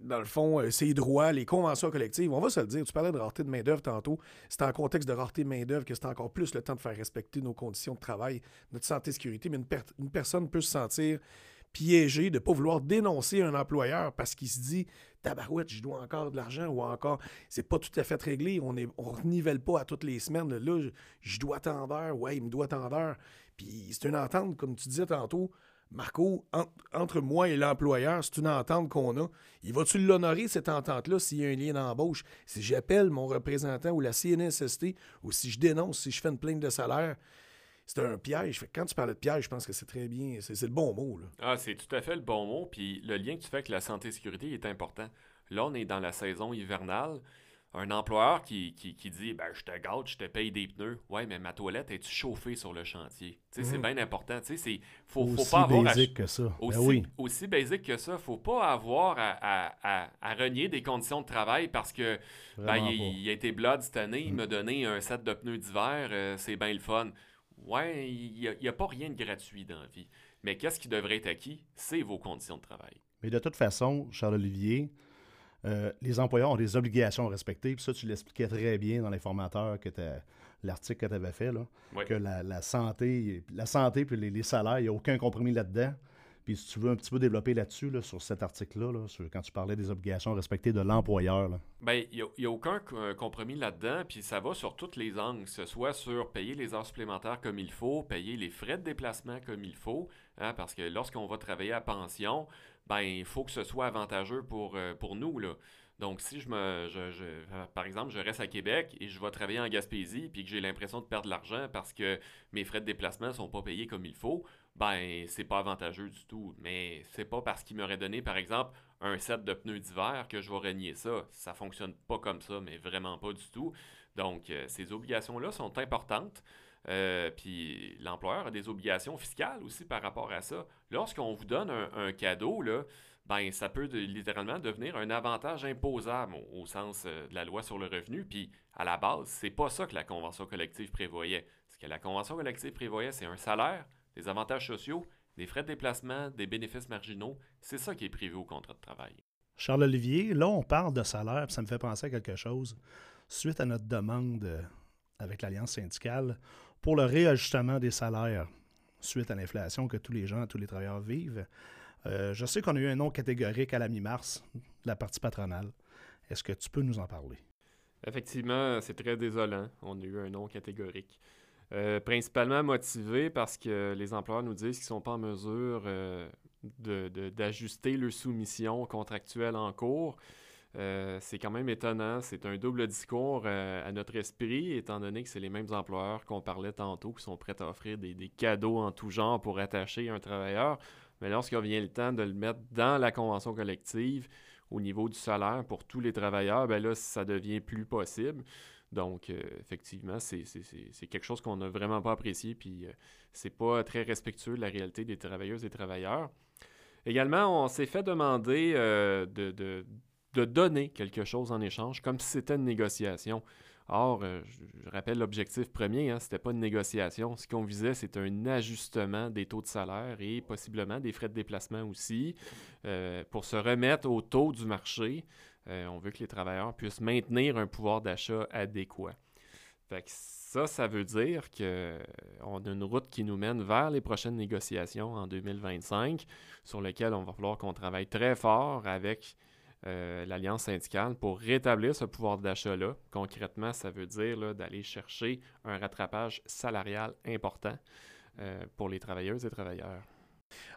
dans 0.00 0.18
le 0.18 0.24
fond, 0.24 0.60
euh, 0.60 0.70
ses 0.70 0.94
droits, 0.94 1.32
les 1.32 1.44
conventions 1.44 1.90
collectives, 1.90 2.32
on 2.32 2.40
va 2.40 2.50
se 2.50 2.60
le 2.60 2.66
dire, 2.66 2.84
tu 2.84 2.92
parlais 2.92 3.12
de 3.12 3.18
rareté 3.18 3.44
de 3.44 3.48
main-d'œuvre 3.48 3.82
tantôt, 3.82 4.18
c'est 4.48 4.62
en 4.62 4.72
contexte 4.72 5.08
de 5.08 5.14
rareté 5.14 5.44
de 5.44 5.48
main-d'œuvre 5.48 5.84
que 5.84 5.94
c'est 5.94 6.06
encore 6.06 6.32
plus 6.32 6.54
le 6.54 6.62
temps 6.62 6.74
de 6.74 6.80
faire 6.80 6.96
respecter 6.96 7.40
nos 7.40 7.54
conditions 7.54 7.94
de 7.94 8.00
travail, 8.00 8.40
notre 8.72 8.86
santé-sécurité, 8.86 9.48
mais 9.48 9.58
une, 9.58 9.66
per- 9.66 9.82
une 9.98 10.10
personne 10.10 10.48
peut 10.48 10.60
se 10.60 10.70
sentir 10.70 11.20
piégée 11.72 12.30
de 12.30 12.34
ne 12.34 12.38
pas 12.38 12.52
vouloir 12.52 12.80
dénoncer 12.80 13.42
un 13.42 13.54
employeur 13.54 14.12
parce 14.12 14.34
qu'il 14.34 14.48
se 14.48 14.60
dit 14.60 14.86
Tabarouette, 15.22 15.70
je 15.70 15.80
dois 15.80 16.02
encore 16.02 16.30
de 16.30 16.36
l'argent 16.36 16.66
ou 16.66 16.82
encore 16.82 17.18
c'est 17.48 17.62
pas 17.62 17.78
tout 17.78 17.98
à 17.98 18.04
fait 18.04 18.20
réglé, 18.22 18.60
on 18.60 18.72
ne 18.72 18.86
on 18.98 19.04
renivelle 19.04 19.60
pas 19.60 19.80
à 19.80 19.84
toutes 19.84 20.04
les 20.04 20.18
semaines. 20.18 20.54
Là, 20.54 20.90
je, 21.20 21.38
dois 21.38 21.60
tant 21.60 21.86
ouais, 22.12 22.36
il 22.36 22.42
me 22.42 22.50
doit 22.50 22.68
tant. 22.68 22.90
Puis 23.56 23.88
c'est 23.92 24.08
une 24.08 24.16
entente, 24.16 24.56
comme 24.56 24.74
tu 24.74 24.88
disais 24.88 25.06
tantôt, 25.06 25.50
Marco, 25.92 26.44
en- 26.52 26.64
entre 26.94 27.20
moi 27.20 27.48
et 27.48 27.56
l'employeur, 27.56 28.24
c'est 28.24 28.38
une 28.38 28.48
entente 28.48 28.88
qu'on 28.88 29.16
a. 29.20 29.28
Il 29.62 29.72
va-tu 29.74 29.98
l'honorer, 29.98 30.48
cette 30.48 30.68
entente-là, 30.68 31.18
s'il 31.18 31.38
y 31.38 31.44
a 31.44 31.48
un 31.48 31.54
lien 31.54 31.72
d'embauche? 31.74 32.24
Si 32.46 32.62
j'appelle 32.62 33.10
mon 33.10 33.26
représentant 33.26 33.90
ou 33.90 34.00
la 34.00 34.12
CNSST, 34.12 34.94
ou 35.22 35.32
si 35.32 35.50
je 35.50 35.58
dénonce, 35.58 36.00
si 36.00 36.10
je 36.10 36.20
fais 36.20 36.30
une 36.30 36.38
plainte 36.38 36.60
de 36.60 36.70
salaire, 36.70 37.16
c'est 37.84 38.00
un 38.00 38.16
piège. 38.16 38.64
Quand 38.74 38.86
tu 38.86 38.94
parlais 38.94 39.12
de 39.14 39.18
piège, 39.18 39.44
je 39.44 39.48
pense 39.48 39.66
que 39.66 39.72
c'est 39.72 39.86
très 39.86 40.08
bien. 40.08 40.38
C'est 40.40 40.60
le 40.62 40.68
bon 40.68 40.94
mot. 40.94 41.20
Ah, 41.40 41.56
c'est 41.58 41.74
tout 41.76 41.94
à 41.94 42.00
fait 42.00 42.14
le 42.16 42.22
bon 42.22 42.46
mot. 42.46 42.66
Puis 42.66 43.00
le 43.04 43.16
lien 43.16 43.36
que 43.36 43.42
tu 43.42 43.48
fais 43.48 43.56
avec 43.56 43.68
la 43.68 43.80
santé 43.80 44.08
et 44.08 44.12
sécurité 44.12 44.52
est 44.52 44.64
important. 44.66 45.08
Là, 45.50 45.66
on 45.66 45.74
est 45.74 45.84
dans 45.84 46.00
la 46.00 46.12
saison 46.12 46.52
hivernale. 46.52 47.20
Un 47.74 47.90
employeur 47.90 48.42
qui, 48.42 48.74
qui, 48.74 48.94
qui 48.94 49.08
dit 49.10 49.32
ben, 49.32 49.46
Je 49.54 49.62
te 49.62 49.70
gâte, 49.78 50.06
je 50.06 50.18
te 50.18 50.24
paye 50.26 50.52
des 50.52 50.68
pneus. 50.68 51.00
Ouais, 51.08 51.24
mais 51.24 51.38
ma 51.38 51.54
toilette, 51.54 51.90
est 51.90 52.00
tu 52.00 52.10
chauffée 52.10 52.54
sur 52.54 52.74
le 52.74 52.84
chantier? 52.84 53.38
C'est 53.50 53.62
Mhm. 53.76 53.80
bien 53.82 53.96
important. 53.98 54.38
C'est- 54.42 54.56
faut, 55.06 55.26
faut 55.26 55.40
Aussi 55.40 55.50
pas 55.50 55.62
avoir. 55.62 55.80
à- 55.80 55.84
basique 55.84 56.14
que 56.14 56.26
ça. 56.26 56.42
Ben 56.42 56.54
Aussi, 56.66 56.78
oui. 56.78 57.02
aussi 57.16 57.46
basique 57.46 57.82
que 57.82 57.96
ça, 57.96 58.18
faut 58.18 58.36
pas 58.36 58.70
avoir 58.72 59.18
à, 59.18 59.30
à- 59.40 59.74
à- 60.04 60.10
à 60.20 60.34
renier 60.34 60.68
des 60.68 60.82
conditions 60.82 61.22
de 61.22 61.26
travail 61.26 61.68
parce 61.68 61.92
que 61.94 62.18
ben, 62.58 62.76
il, 62.76 63.20
il 63.20 63.28
a 63.30 63.32
été 63.32 63.52
blood 63.52 63.80
cette 63.80 63.96
année, 63.96 64.20
il 64.20 64.34
Mm. 64.34 64.36
m'a 64.36 64.46
donné 64.46 64.84
un 64.84 65.00
set 65.00 65.24
de 65.24 65.32
pneus 65.32 65.56
d'hiver, 65.58 66.08
euh, 66.12 66.36
c'est 66.36 66.56
bien 66.56 66.72
le 66.74 66.78
fun. 66.78 67.10
Ouais, 67.64 68.06
il 68.10 68.54
n'y 68.60 68.68
a, 68.68 68.72
pas 68.72 68.86
rien 68.86 69.08
de 69.08 69.14
gratuit 69.14 69.64
dans 69.64 69.80
la 69.80 69.86
vie. 69.86 70.08
Mais 70.42 70.56
qu'est-ce 70.58 70.78
qui 70.80 70.88
devrait 70.88 71.16
être 71.16 71.28
acquis? 71.28 71.62
C'est 71.76 72.02
vos 72.02 72.18
conditions 72.18 72.56
de 72.56 72.62
travail. 72.62 73.00
Mais 73.22 73.30
de 73.30 73.38
toute 73.38 73.54
façon, 73.56 74.08
Charles-Olivier, 74.10 74.90
euh, 75.64 75.92
les 76.00 76.18
employeurs 76.20 76.50
ont 76.50 76.56
des 76.56 76.76
obligations 76.76 77.26
à 77.26 77.30
respecter. 77.30 77.74
Puis 77.74 77.84
ça, 77.84 77.92
tu 77.92 78.06
l'expliquais 78.06 78.48
très 78.48 78.78
bien 78.78 79.02
dans 79.02 79.10
l'informateur 79.10 79.78
que 79.78 79.88
t'as- 79.88 80.22
l'article 80.62 81.00
que 81.00 81.06
tu 81.06 81.14
avais 81.14 81.32
fait, 81.32 81.52
là, 81.52 81.66
que 82.04 82.14
la, 82.14 82.42
la 82.42 82.62
santé, 82.62 83.42
la 83.52 83.66
santé 83.66 84.04
puis 84.04 84.16
les, 84.16 84.30
les 84.30 84.42
salaires, 84.42 84.78
il 84.78 84.82
n'y 84.82 84.88
a 84.88 84.92
aucun 84.92 85.18
compromis 85.18 85.52
là-dedans. 85.52 85.92
Puis 86.44 86.56
si 86.56 86.72
tu 86.72 86.80
veux 86.80 86.90
un 86.90 86.96
petit 86.96 87.10
peu 87.10 87.20
développer 87.20 87.54
là-dessus, 87.54 87.90
là, 87.90 88.02
sur 88.02 88.20
cet 88.20 88.42
article-là, 88.42 88.92
là, 88.92 89.06
quand 89.32 89.42
tu 89.42 89.52
parlais 89.52 89.76
des 89.76 89.90
obligations 89.90 90.32
à 90.32 90.34
respecter 90.34 90.72
de 90.72 90.80
l'employeur, 90.80 91.48
là. 91.48 91.60
Ben, 91.80 92.04
il 92.10 92.24
n'y 92.38 92.46
a, 92.46 92.50
aucun 92.50 92.80
euh, 92.94 93.14
compromis 93.14 93.54
là-dedans, 93.54 94.02
puis 94.08 94.22
ça 94.22 94.40
va 94.40 94.52
sur 94.54 94.74
toutes 94.74 94.96
les 94.96 95.18
angles, 95.18 95.44
que 95.44 95.50
ce 95.50 95.66
soit 95.66 95.92
sur 95.92 96.32
payer 96.32 96.54
les 96.54 96.74
heures 96.74 96.86
supplémentaires 96.86 97.40
comme 97.40 97.58
il 97.60 97.70
faut, 97.70 98.02
payer 98.02 98.36
les 98.36 98.50
frais 98.50 98.76
de 98.76 98.82
déplacement 98.82 99.38
comme 99.46 99.64
il 99.64 99.76
faut, 99.76 100.08
hein, 100.38 100.52
parce 100.56 100.74
que 100.74 100.82
lorsqu'on 100.82 101.26
va 101.26 101.38
travailler 101.38 101.72
à 101.72 101.80
pension, 101.80 102.48
ben, 102.86 103.00
il 103.00 103.24
faut 103.24 103.44
que 103.44 103.50
ce 103.50 103.64
soit 103.64 103.86
avantageux 103.86 104.42
pour, 104.42 104.76
euh, 104.76 104.94
pour 104.94 105.16
nous, 105.16 105.38
là. 105.38 105.54
Donc, 105.98 106.20
si 106.20 106.40
je 106.40 106.48
me, 106.48 106.88
je- 106.90 107.44
par 107.74 107.84
exemple, 107.84 108.10
je 108.12 108.18
reste 108.18 108.40
à 108.40 108.46
Québec 108.48 108.96
et 109.00 109.08
je 109.08 109.20
vais 109.20 109.30
travailler 109.30 109.60
en 109.60 109.68
Gaspésie, 109.68 110.28
puis 110.32 110.42
que 110.44 110.50
j'ai 110.50 110.60
l'impression 110.60 111.00
de 111.00 111.04
perdre 111.06 111.26
de 111.26 111.30
l'argent 111.30 111.68
parce 111.72 111.92
que 111.92 112.18
mes 112.52 112.64
frais 112.64 112.80
de 112.80 112.86
déplacement 112.86 113.28
ne 113.28 113.32
sont 113.32 113.48
pas 113.48 113.62
payés 113.62 113.86
comme 113.86 114.04
il 114.04 114.14
faut, 114.14 114.44
ben, 114.74 115.24
c'est 115.28 115.44
pas 115.44 115.58
avantageux 115.58 116.08
du 116.10 116.24
tout. 116.26 116.54
Mais 116.58 117.02
c'est 117.12 117.24
pas 117.24 117.40
parce 117.42 117.62
qu'il 117.62 117.76
m'aurait 117.76 117.98
donné, 117.98 118.20
par 118.22 118.36
exemple, 118.36 118.76
un 119.00 119.18
set 119.18 119.44
de 119.44 119.52
pneus 119.54 119.78
d'hiver 119.80 120.26
que 120.28 120.40
je 120.40 120.50
vais 120.50 120.58
renier 120.58 120.94
ça. 120.94 121.26
Ça 121.30 121.54
fonctionne 121.54 121.94
pas 122.08 122.18
comme 122.18 122.40
ça, 122.40 122.60
mais 122.60 122.78
vraiment 122.78 123.18
pas 123.18 123.32
du 123.32 123.48
tout. 123.50 123.72
Donc, 124.16 124.50
euh, 124.50 124.64
ces 124.68 124.92
obligations-là 124.92 125.52
sont 125.52 125.78
importantes. 125.78 126.42
Euh, 126.88 127.30
puis 127.30 127.96
l'employeur 128.00 128.46
a 128.46 128.50
des 128.50 128.68
obligations 128.68 129.16
fiscales 129.16 129.62
aussi 129.62 129.84
par 129.84 130.02
rapport 130.02 130.32
à 130.32 130.40
ça. 130.40 130.66
Lorsqu'on 130.90 131.32
vous 131.32 131.44
donne 131.44 131.70
un, 131.70 132.12
cadeau, 132.12 132.60
là, 132.62 132.82
ben, 133.26 133.52
ça 133.52 133.68
peut 133.68 133.84
littéralement 133.84 134.58
devenir 134.58 134.96
un 134.96 135.10
avantage 135.10 135.64
imposable 135.64 136.34
au, 136.34 136.62
au 136.62 136.66
sens 136.66 137.04
euh, 137.06 137.28
de 137.28 137.34
la 137.34 137.44
loi 137.44 137.62
sur 137.62 137.78
le 137.78 137.86
revenu. 137.86 138.24
Puis 138.24 138.50
à 138.74 138.84
la 138.84 138.96
base, 138.96 139.28
c'est 139.28 139.50
pas 139.50 139.68
ça 139.68 139.86
que 139.86 139.94
la 139.94 140.04
convention 140.04 140.46
collective 140.46 140.90
prévoyait. 140.90 141.46
Ce 141.68 141.78
que 141.78 141.86
la 141.86 141.98
convention 141.98 142.36
collective 142.36 142.72
prévoyait, 142.72 143.12
c'est 143.12 143.26
un 143.26 143.36
salaire, 143.36 143.86
des 144.16 144.28
avantages 144.28 144.66
sociaux, 144.66 145.06
des 145.36 145.46
frais 145.46 145.62
de 145.62 145.68
déplacement, 145.68 146.30
des 146.30 146.46
bénéfices 146.46 146.88
marginaux. 146.88 147.38
C'est 147.60 147.78
ça 147.78 147.94
qui 147.94 148.06
est 148.06 148.10
prévu 148.10 148.34
au 148.34 148.44
contrat 148.44 148.74
de 148.74 148.80
travail. 148.80 149.14
Charles-Olivier, 149.56 150.34
là, 150.34 150.48
on 150.48 150.62
parle 150.62 150.92
de 150.92 151.02
salaire, 151.02 151.46
puis 151.46 151.54
ça 151.54 151.62
me 151.62 151.66
fait 151.66 151.78
penser 151.78 152.06
à 152.06 152.10
quelque 152.10 152.36
chose. 152.36 152.76
Suite 153.28 153.60
à 153.60 153.64
notre 153.64 153.84
demande 153.84 154.44
euh, 154.44 154.62
avec 155.18 155.42
l'Alliance 155.42 155.72
syndicale 155.72 156.38
pour 156.82 156.96
le 156.96 157.04
réajustement 157.04 157.78
des 157.78 157.90
salaires 157.90 158.48
suite 159.00 159.30
à 159.30 159.34
l'inflation 159.34 159.88
que 159.88 159.96
tous 159.96 160.12
les 160.12 160.26
gens, 160.26 160.46
tous 160.46 160.58
les 160.58 160.66
travailleurs 160.66 161.00
vivent, 161.00 161.46
euh, 162.06 162.34
je 162.34 162.44
sais 162.46 162.60
qu'on 162.60 162.76
a 162.76 162.80
eu 162.80 162.86
un 162.88 162.96
nom 162.96 163.10
catégorique 163.10 163.72
à 163.72 163.78
la 163.78 163.88
mi-mars 163.88 164.44
la 164.84 164.96
partie 164.96 165.20
patronale. 165.20 165.70
Est-ce 166.28 166.42
que 166.42 166.52
tu 166.52 166.68
peux 166.68 166.82
nous 166.82 166.98
en 166.98 167.06
parler? 167.06 167.38
Effectivement, 168.06 168.80
c'est 168.80 168.94
très 168.94 169.16
désolant. 169.16 169.68
On 169.80 170.00
a 170.00 170.04
eu 170.04 170.18
un 170.18 170.28
nom 170.30 170.48
catégorique. 170.48 171.18
Euh, 171.72 172.00
principalement 172.00 172.62
motivé 172.62 173.30
parce 173.30 173.56
que 173.56 173.94
les 173.96 174.12
employeurs 174.12 174.42
nous 174.42 174.54
disent 174.54 174.76
qu'ils 174.78 174.84
ne 174.84 174.98
sont 174.98 175.00
pas 175.00 175.12
en 175.12 175.18
mesure 175.18 175.82
euh, 175.86 176.28
de- 176.80 177.08
de- 177.08 177.30
d'ajuster 177.30 177.96
leur 177.96 178.12
soumission 178.12 178.84
contractuelle 178.86 179.56
en 179.56 179.72
cours. 179.72 180.16
Euh, 180.76 181.18
c'est 181.20 181.38
quand 181.38 181.50
même 181.50 181.68
étonnant. 181.68 182.20
C'est 182.22 182.46
un 182.46 182.56
double 182.56 182.86
discours 182.86 183.42
euh, 183.44 183.86
à 183.86 183.92
notre 183.92 184.16
esprit, 184.16 184.72
étant 184.72 185.00
donné 185.00 185.22
que 185.22 185.28
c'est 185.28 185.40
les 185.40 185.50
mêmes 185.50 185.66
employeurs 185.70 186.24
qu'on 186.24 186.40
parlait 186.40 186.72
tantôt 186.72 187.12
qui 187.12 187.22
sont 187.22 187.36
prêts 187.36 187.60
à 187.60 187.68
offrir 187.68 187.98
des, 187.98 188.14
des 188.14 188.30
cadeaux 188.30 188.78
en 188.78 188.90
tout 188.90 189.10
genre 189.10 189.40
pour 189.40 189.58
attacher 189.58 190.08
un 190.08 190.18
travailleur. 190.18 190.78
Mais 191.20 191.28
lorsqu'il 191.28 191.60
vient 191.60 191.80
le 191.80 191.88
temps 191.88 192.12
de 192.12 192.22
le 192.22 192.32
mettre 192.32 192.60
dans 192.70 192.98
la 192.98 193.12
convention 193.12 193.54
collective, 193.54 194.28
au 194.70 194.80
niveau 194.80 195.08
du 195.10 195.18
salaire 195.18 195.62
pour 195.68 195.84
tous 195.84 196.00
les 196.00 196.12
travailleurs, 196.12 196.66
ben 196.66 196.82
là, 196.82 196.94
ça 196.94 197.26
devient 197.26 197.60
plus 197.60 197.84
possible. 197.84 198.42
Donc, 198.92 199.28
euh, 199.28 199.40
effectivement, 199.60 200.18
c'est 200.18 200.44
quelque 201.10 201.24
chose 201.24 201.42
qu'on 201.42 201.56
n'a 201.58 201.68
vraiment 201.68 202.00
pas 202.00 202.12
apprécié, 202.12 202.54
puis 202.54 202.86
c'est 203.32 203.50
pas 203.50 203.84
très 203.84 204.02
respectueux 204.02 204.56
de 204.56 204.60
la 204.62 204.68
réalité 204.68 205.04
des 205.04 205.18
travailleuses 205.18 205.64
et 205.66 205.70
travailleurs. 205.70 206.30
Également, 207.04 207.64
on 207.64 207.68
s'est 207.68 207.86
fait 207.86 208.02
demander 208.02 208.72
de, 208.72 209.50
de- 209.50 209.86
de 210.34 210.44
donner 210.44 210.88
quelque 210.88 211.24
chose 211.24 211.52
en 211.52 211.60
échange, 211.60 212.00
comme 212.00 212.18
si 212.18 212.28
c'était 212.28 212.56
une 212.56 212.64
négociation. 212.64 213.42
Or, 213.88 214.20
euh, 214.22 214.40
je, 214.46 214.90
rappelle 214.90 215.18
l'objectif 215.18 215.70
premier, 215.70 216.10
hein, 216.10 216.18
c'était 216.18 216.38
pas 216.38 216.52
une 216.52 216.60
négociation. 216.60 217.36
Ce 217.36 217.46
qu'on 217.46 217.64
visait, 217.64 217.94
c'est 217.94 218.16
un 218.16 218.46
ajustement 218.46 219.28
des 219.28 219.46
taux 219.46 219.60
de 219.60 219.66
salaire 219.66 220.16
et 220.20 220.40
possiblement 220.40 221.00
des 221.00 221.12
frais 221.12 221.28
de 221.28 221.34
déplacement 221.34 221.82
aussi, 221.82 222.34
euh, 222.84 223.24
pour 223.30 223.44
se 223.44 223.56
remettre 223.56 224.08
au 224.08 224.22
taux 224.22 224.52
du 224.52 224.64
marché. 224.66 225.24
Euh, 225.68 225.86
on 225.86 225.98
veut 225.98 226.10
que 226.10 226.18
les 226.18 226.26
travailleurs 226.26 226.74
puissent 226.74 227.00
maintenir 227.00 227.56
un 227.56 227.66
pouvoir 227.66 228.00
d'achat 228.00 228.46
adéquat. 228.50 229.14
Fait 229.88 230.02
que 230.02 230.10
ça, 230.10 230.66
ça 230.66 230.86
veut 230.86 231.04
dire 231.04 231.50
qu'on 231.50 232.64
a 232.64 232.70
une 232.70 232.84
route 232.84 233.10
qui 233.10 233.24
nous 233.24 233.36
mène 233.36 233.62
vers 233.62 233.90
les 233.90 234.00
prochaines 234.00 234.36
négociations 234.36 235.14
en 235.14 235.26
2025, 235.26 236.24
sur 236.64 236.80
lesquelles 236.80 237.14
on 237.14 237.24
va 237.24 237.32
falloir 237.32 237.58
qu'on 237.58 237.72
travaille 237.72 238.06
très 238.06 238.34
fort 238.36 238.86
avec 238.86 239.36
euh, 239.86 240.24
l'Alliance 240.26 240.64
syndicale 240.64 241.14
pour 241.14 241.38
rétablir 241.38 241.94
ce 241.94 242.04
pouvoir 242.04 242.38
d'achat-là. 242.38 242.94
Concrètement, 243.10 243.72
ça 243.72 243.90
veut 243.90 244.06
dire 244.06 244.54
d'aller 244.54 244.82
chercher 244.82 245.40
un 245.64 245.78
rattrapage 245.78 246.42
salarial 246.46 247.14
important 247.26 247.76
euh, 248.40 248.64
pour 248.76 248.88
les 248.88 249.00
travailleuses 249.00 249.44
et 249.44 249.50
travailleurs. 249.50 250.02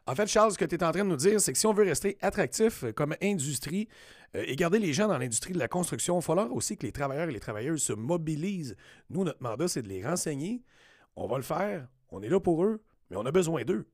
En 0.08 0.16
fait, 0.16 0.28
Charles, 0.28 0.52
ce 0.52 0.58
que 0.58 0.66
tu 0.66 0.76
es 0.76 0.84
en 0.84 0.92
train 0.92 1.04
de 1.04 1.10
nous 1.10 1.16
dire, 1.16 1.40
c'est 1.40 1.52
que 1.52 1.58
si 1.58 1.68
on 1.68 1.74
veut 1.74 1.84
rester 1.84 2.18
attractif 2.22 2.84
euh, 2.84 2.92
comme 2.92 3.16
industrie 3.22 3.88
euh, 4.36 4.44
et 4.46 4.56
garder 4.56 4.80
les 4.80 4.94
gens 4.94 5.08
dans 5.08 5.18
l'industrie 5.18 5.54
de 5.54 5.60
la 5.60 5.68
construction, 5.68 6.16
il 6.16 6.18
va 6.18 6.22
falloir 6.22 6.52
aussi 6.54 6.78
que 6.78 6.86
les 6.86 6.92
travailleurs 6.92 7.30
et 7.30 7.32
les 7.34 7.40
travailleuses 7.40 7.84
se 7.84 7.94
mobilisent. 7.94 8.76
Nous, 9.10 9.24
notre 9.24 9.42
mandat, 9.42 9.68
c'est 9.68 9.82
de 9.82 9.88
les 9.88 10.06
renseigner. 10.06 10.64
On 11.16 11.28
va 11.28 11.38
le 11.38 11.44
faire. 11.44 11.88
On 12.10 12.22
est 12.22 12.30
là 12.30 12.40
pour 12.40 12.64
eux, 12.64 12.82
mais 13.10 13.18
on 13.18 13.26
a 13.26 13.32
besoin 13.32 13.64
d'eux. 13.64 13.86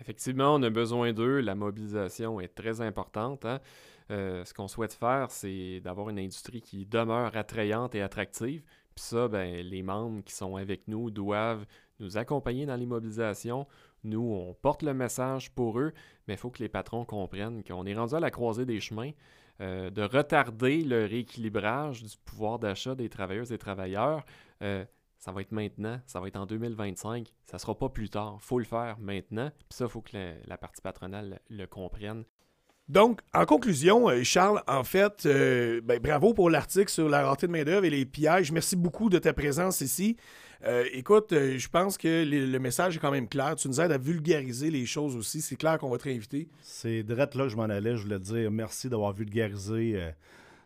Effectivement, 0.00 0.54
on 0.54 0.62
a 0.62 0.70
besoin 0.70 1.12
d'eux. 1.12 1.40
La 1.40 1.54
mobilisation 1.54 2.40
est 2.40 2.54
très 2.54 2.80
importante. 2.80 3.44
hein. 3.44 3.60
Euh, 4.10 4.44
ce 4.44 4.52
qu'on 4.52 4.68
souhaite 4.68 4.92
faire, 4.92 5.30
c'est 5.30 5.80
d'avoir 5.80 6.08
une 6.10 6.18
industrie 6.18 6.60
qui 6.60 6.84
demeure 6.84 7.36
attrayante 7.36 7.94
et 7.94 8.02
attractive. 8.02 8.62
Puis 8.94 9.04
ça, 9.04 9.28
ben, 9.28 9.64
les 9.64 9.82
membres 9.82 10.22
qui 10.24 10.34
sont 10.34 10.56
avec 10.56 10.88
nous 10.88 11.10
doivent 11.10 11.64
nous 12.00 12.16
accompagner 12.16 12.66
dans 12.66 12.76
les 12.76 12.86
mobilisations. 12.86 13.66
Nous, 14.02 14.20
on 14.20 14.54
porte 14.54 14.82
le 14.82 14.94
message 14.94 15.52
pour 15.52 15.78
eux, 15.78 15.92
mais 16.26 16.34
il 16.34 16.36
faut 16.38 16.50
que 16.50 16.62
les 16.62 16.68
patrons 16.68 17.04
comprennent 17.04 17.62
qu'on 17.62 17.86
est 17.86 17.94
rendu 17.94 18.14
à 18.14 18.20
la 18.20 18.30
croisée 18.30 18.64
des 18.64 18.80
chemins, 18.80 19.12
euh, 19.60 19.90
de 19.90 20.02
retarder 20.02 20.82
le 20.82 21.04
rééquilibrage 21.04 22.02
du 22.02 22.16
pouvoir 22.24 22.58
d'achat 22.58 22.94
des 22.94 23.08
travailleuses 23.08 23.52
et 23.52 23.58
travailleurs. 23.58 24.24
Euh, 24.62 24.84
ça 25.18 25.32
va 25.32 25.42
être 25.42 25.52
maintenant, 25.52 26.00
ça 26.06 26.18
va 26.18 26.28
être 26.28 26.36
en 26.36 26.46
2025, 26.46 27.30
ça 27.44 27.58
sera 27.58 27.78
pas 27.78 27.90
plus 27.90 28.08
tard. 28.08 28.38
faut 28.40 28.58
le 28.58 28.64
faire 28.64 28.98
maintenant. 28.98 29.50
Puis 29.68 29.76
ça, 29.76 29.84
il 29.84 29.90
faut 29.90 30.00
que 30.00 30.16
la, 30.46 30.56
partie 30.56 30.80
patronale 30.80 31.40
le, 31.50 31.58
le 31.58 31.66
comprenne. 31.66 32.24
Donc, 32.90 33.20
en 33.32 33.44
conclusion, 33.44 34.08
euh, 34.08 34.24
Charles, 34.24 34.64
en 34.66 34.82
fait, 34.82 35.24
euh, 35.24 35.80
ben, 35.80 36.00
bravo 36.00 36.34
pour 36.34 36.50
l'article 36.50 36.90
sur 36.90 37.08
la 37.08 37.22
rareté 37.22 37.46
de 37.46 37.52
main-d'œuvre 37.52 37.84
et 37.84 37.90
les 37.90 38.04
pièges. 38.04 38.50
Merci 38.50 38.74
beaucoup 38.74 39.08
de 39.08 39.20
ta 39.20 39.32
présence 39.32 39.80
ici. 39.80 40.16
Euh, 40.64 40.84
écoute, 40.92 41.28
je 41.30 41.68
pense 41.68 41.96
que 41.96 42.24
le, 42.24 42.58
message 42.58 42.96
est 42.96 42.98
quand 42.98 43.12
même 43.12 43.28
clair. 43.28 43.54
Tu 43.54 43.68
nous 43.68 43.80
aides 43.80 43.92
à 43.92 43.96
vulgariser 43.96 44.72
les 44.72 44.86
choses 44.86 45.14
aussi. 45.14 45.40
C'est 45.40 45.54
clair 45.54 45.78
qu'on 45.78 45.88
va 45.88 45.98
te 45.98 46.02
réinviter. 46.02 46.48
C'est 46.62 47.04
direct 47.04 47.36
là 47.36 47.44
que 47.44 47.50
je 47.50 47.56
m'en 47.56 47.62
allais. 47.62 47.96
Je 47.96 48.02
voulais 48.02 48.18
te 48.18 48.24
dire 48.24 48.50
merci 48.50 48.88
d'avoir 48.88 49.12
vulgarisé 49.12 50.10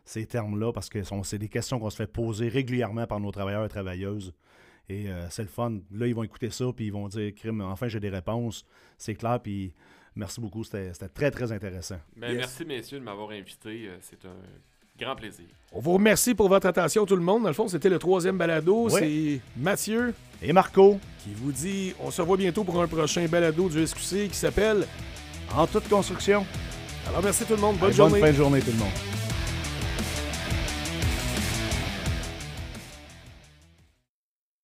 ces 0.03 0.25
termes-là 0.25 0.73
parce 0.73 0.89
que 0.89 0.97
c'est 1.21 1.37
des 1.37 1.47
questions 1.47 1.77
qu'on 1.77 1.91
se 1.91 1.95
fait 1.95 2.11
poser 2.11 2.47
régulièrement 2.47 3.05
par 3.05 3.19
nos 3.19 3.31
travailleurs 3.31 3.65
et 3.65 3.69
travailleuses. 3.69 4.33
Et 4.89 5.05
c'est 5.29 5.43
le 5.43 5.47
fun. 5.47 5.77
Là, 5.91 6.07
ils 6.07 6.15
vont 6.15 6.23
écouter 6.23 6.49
ça 6.49 6.65
puis 6.75 6.87
ils 6.87 6.91
vont 6.91 7.07
dire 7.07 7.31
Crime, 7.35 7.61
enfin, 7.61 7.87
j'ai 7.87 7.99
des 7.99 8.09
réponses. 8.09 8.65
C'est 8.97 9.13
clair. 9.13 9.39
Puis 9.41 9.75
merci 10.15 10.39
beaucoup. 10.41 10.63
C'était 10.63 10.91
très, 11.13 11.31
très 11.31 11.51
intéressant. 11.51 11.97
Ben, 12.15 12.29
Yes. 12.31 12.37
Merci, 12.37 12.65
messieurs, 12.65 12.99
de 12.99 13.03
m'avoir 13.03 13.29
invité. 13.31 13.87
Euh, 13.87 13.97
C'est 14.01 14.25
un 14.25 14.35
Grand 14.97 15.15
plaisir. 15.17 15.43
On 15.73 15.81
vous 15.81 15.91
remercie 15.91 16.33
pour 16.33 16.47
votre 16.47 16.67
attention, 16.67 17.05
tout 17.05 17.17
le 17.17 17.21
monde. 17.21 17.41
Dans 17.43 17.49
le 17.49 17.53
fond, 17.53 17.67
c'était 17.67 17.89
le 17.89 17.99
troisième 17.99 18.37
balado. 18.37 18.87
Oui. 18.89 19.41
C'est 19.55 19.59
Mathieu 19.61 20.13
Et 20.41 20.53
Marco, 20.53 20.99
qui 21.21 21.33
vous 21.33 21.51
dit 21.51 21.93
on 21.99 22.11
se 22.11 22.21
revoit 22.21 22.37
bientôt 22.37 22.63
pour 22.63 22.81
un 22.81 22.87
prochain 22.87 23.25
balado 23.27 23.67
du 23.67 23.85
SQC 23.85 24.29
qui 24.29 24.37
s'appelle. 24.37 24.87
en 25.53 25.67
toute 25.67 25.89
construction, 25.89 26.45
Alors, 27.09 27.21
merci 27.21 27.43
tout 27.43 27.55
le 27.55 27.61
monde. 27.61 27.75
Bonne 27.77 27.89
Bonne 27.89 27.97
journée. 27.97 28.19
fin 28.21 28.31
de 28.31 28.37
journée 28.37 28.61
tout 28.61 28.71
le 28.71 28.77
monde. 28.77 29.24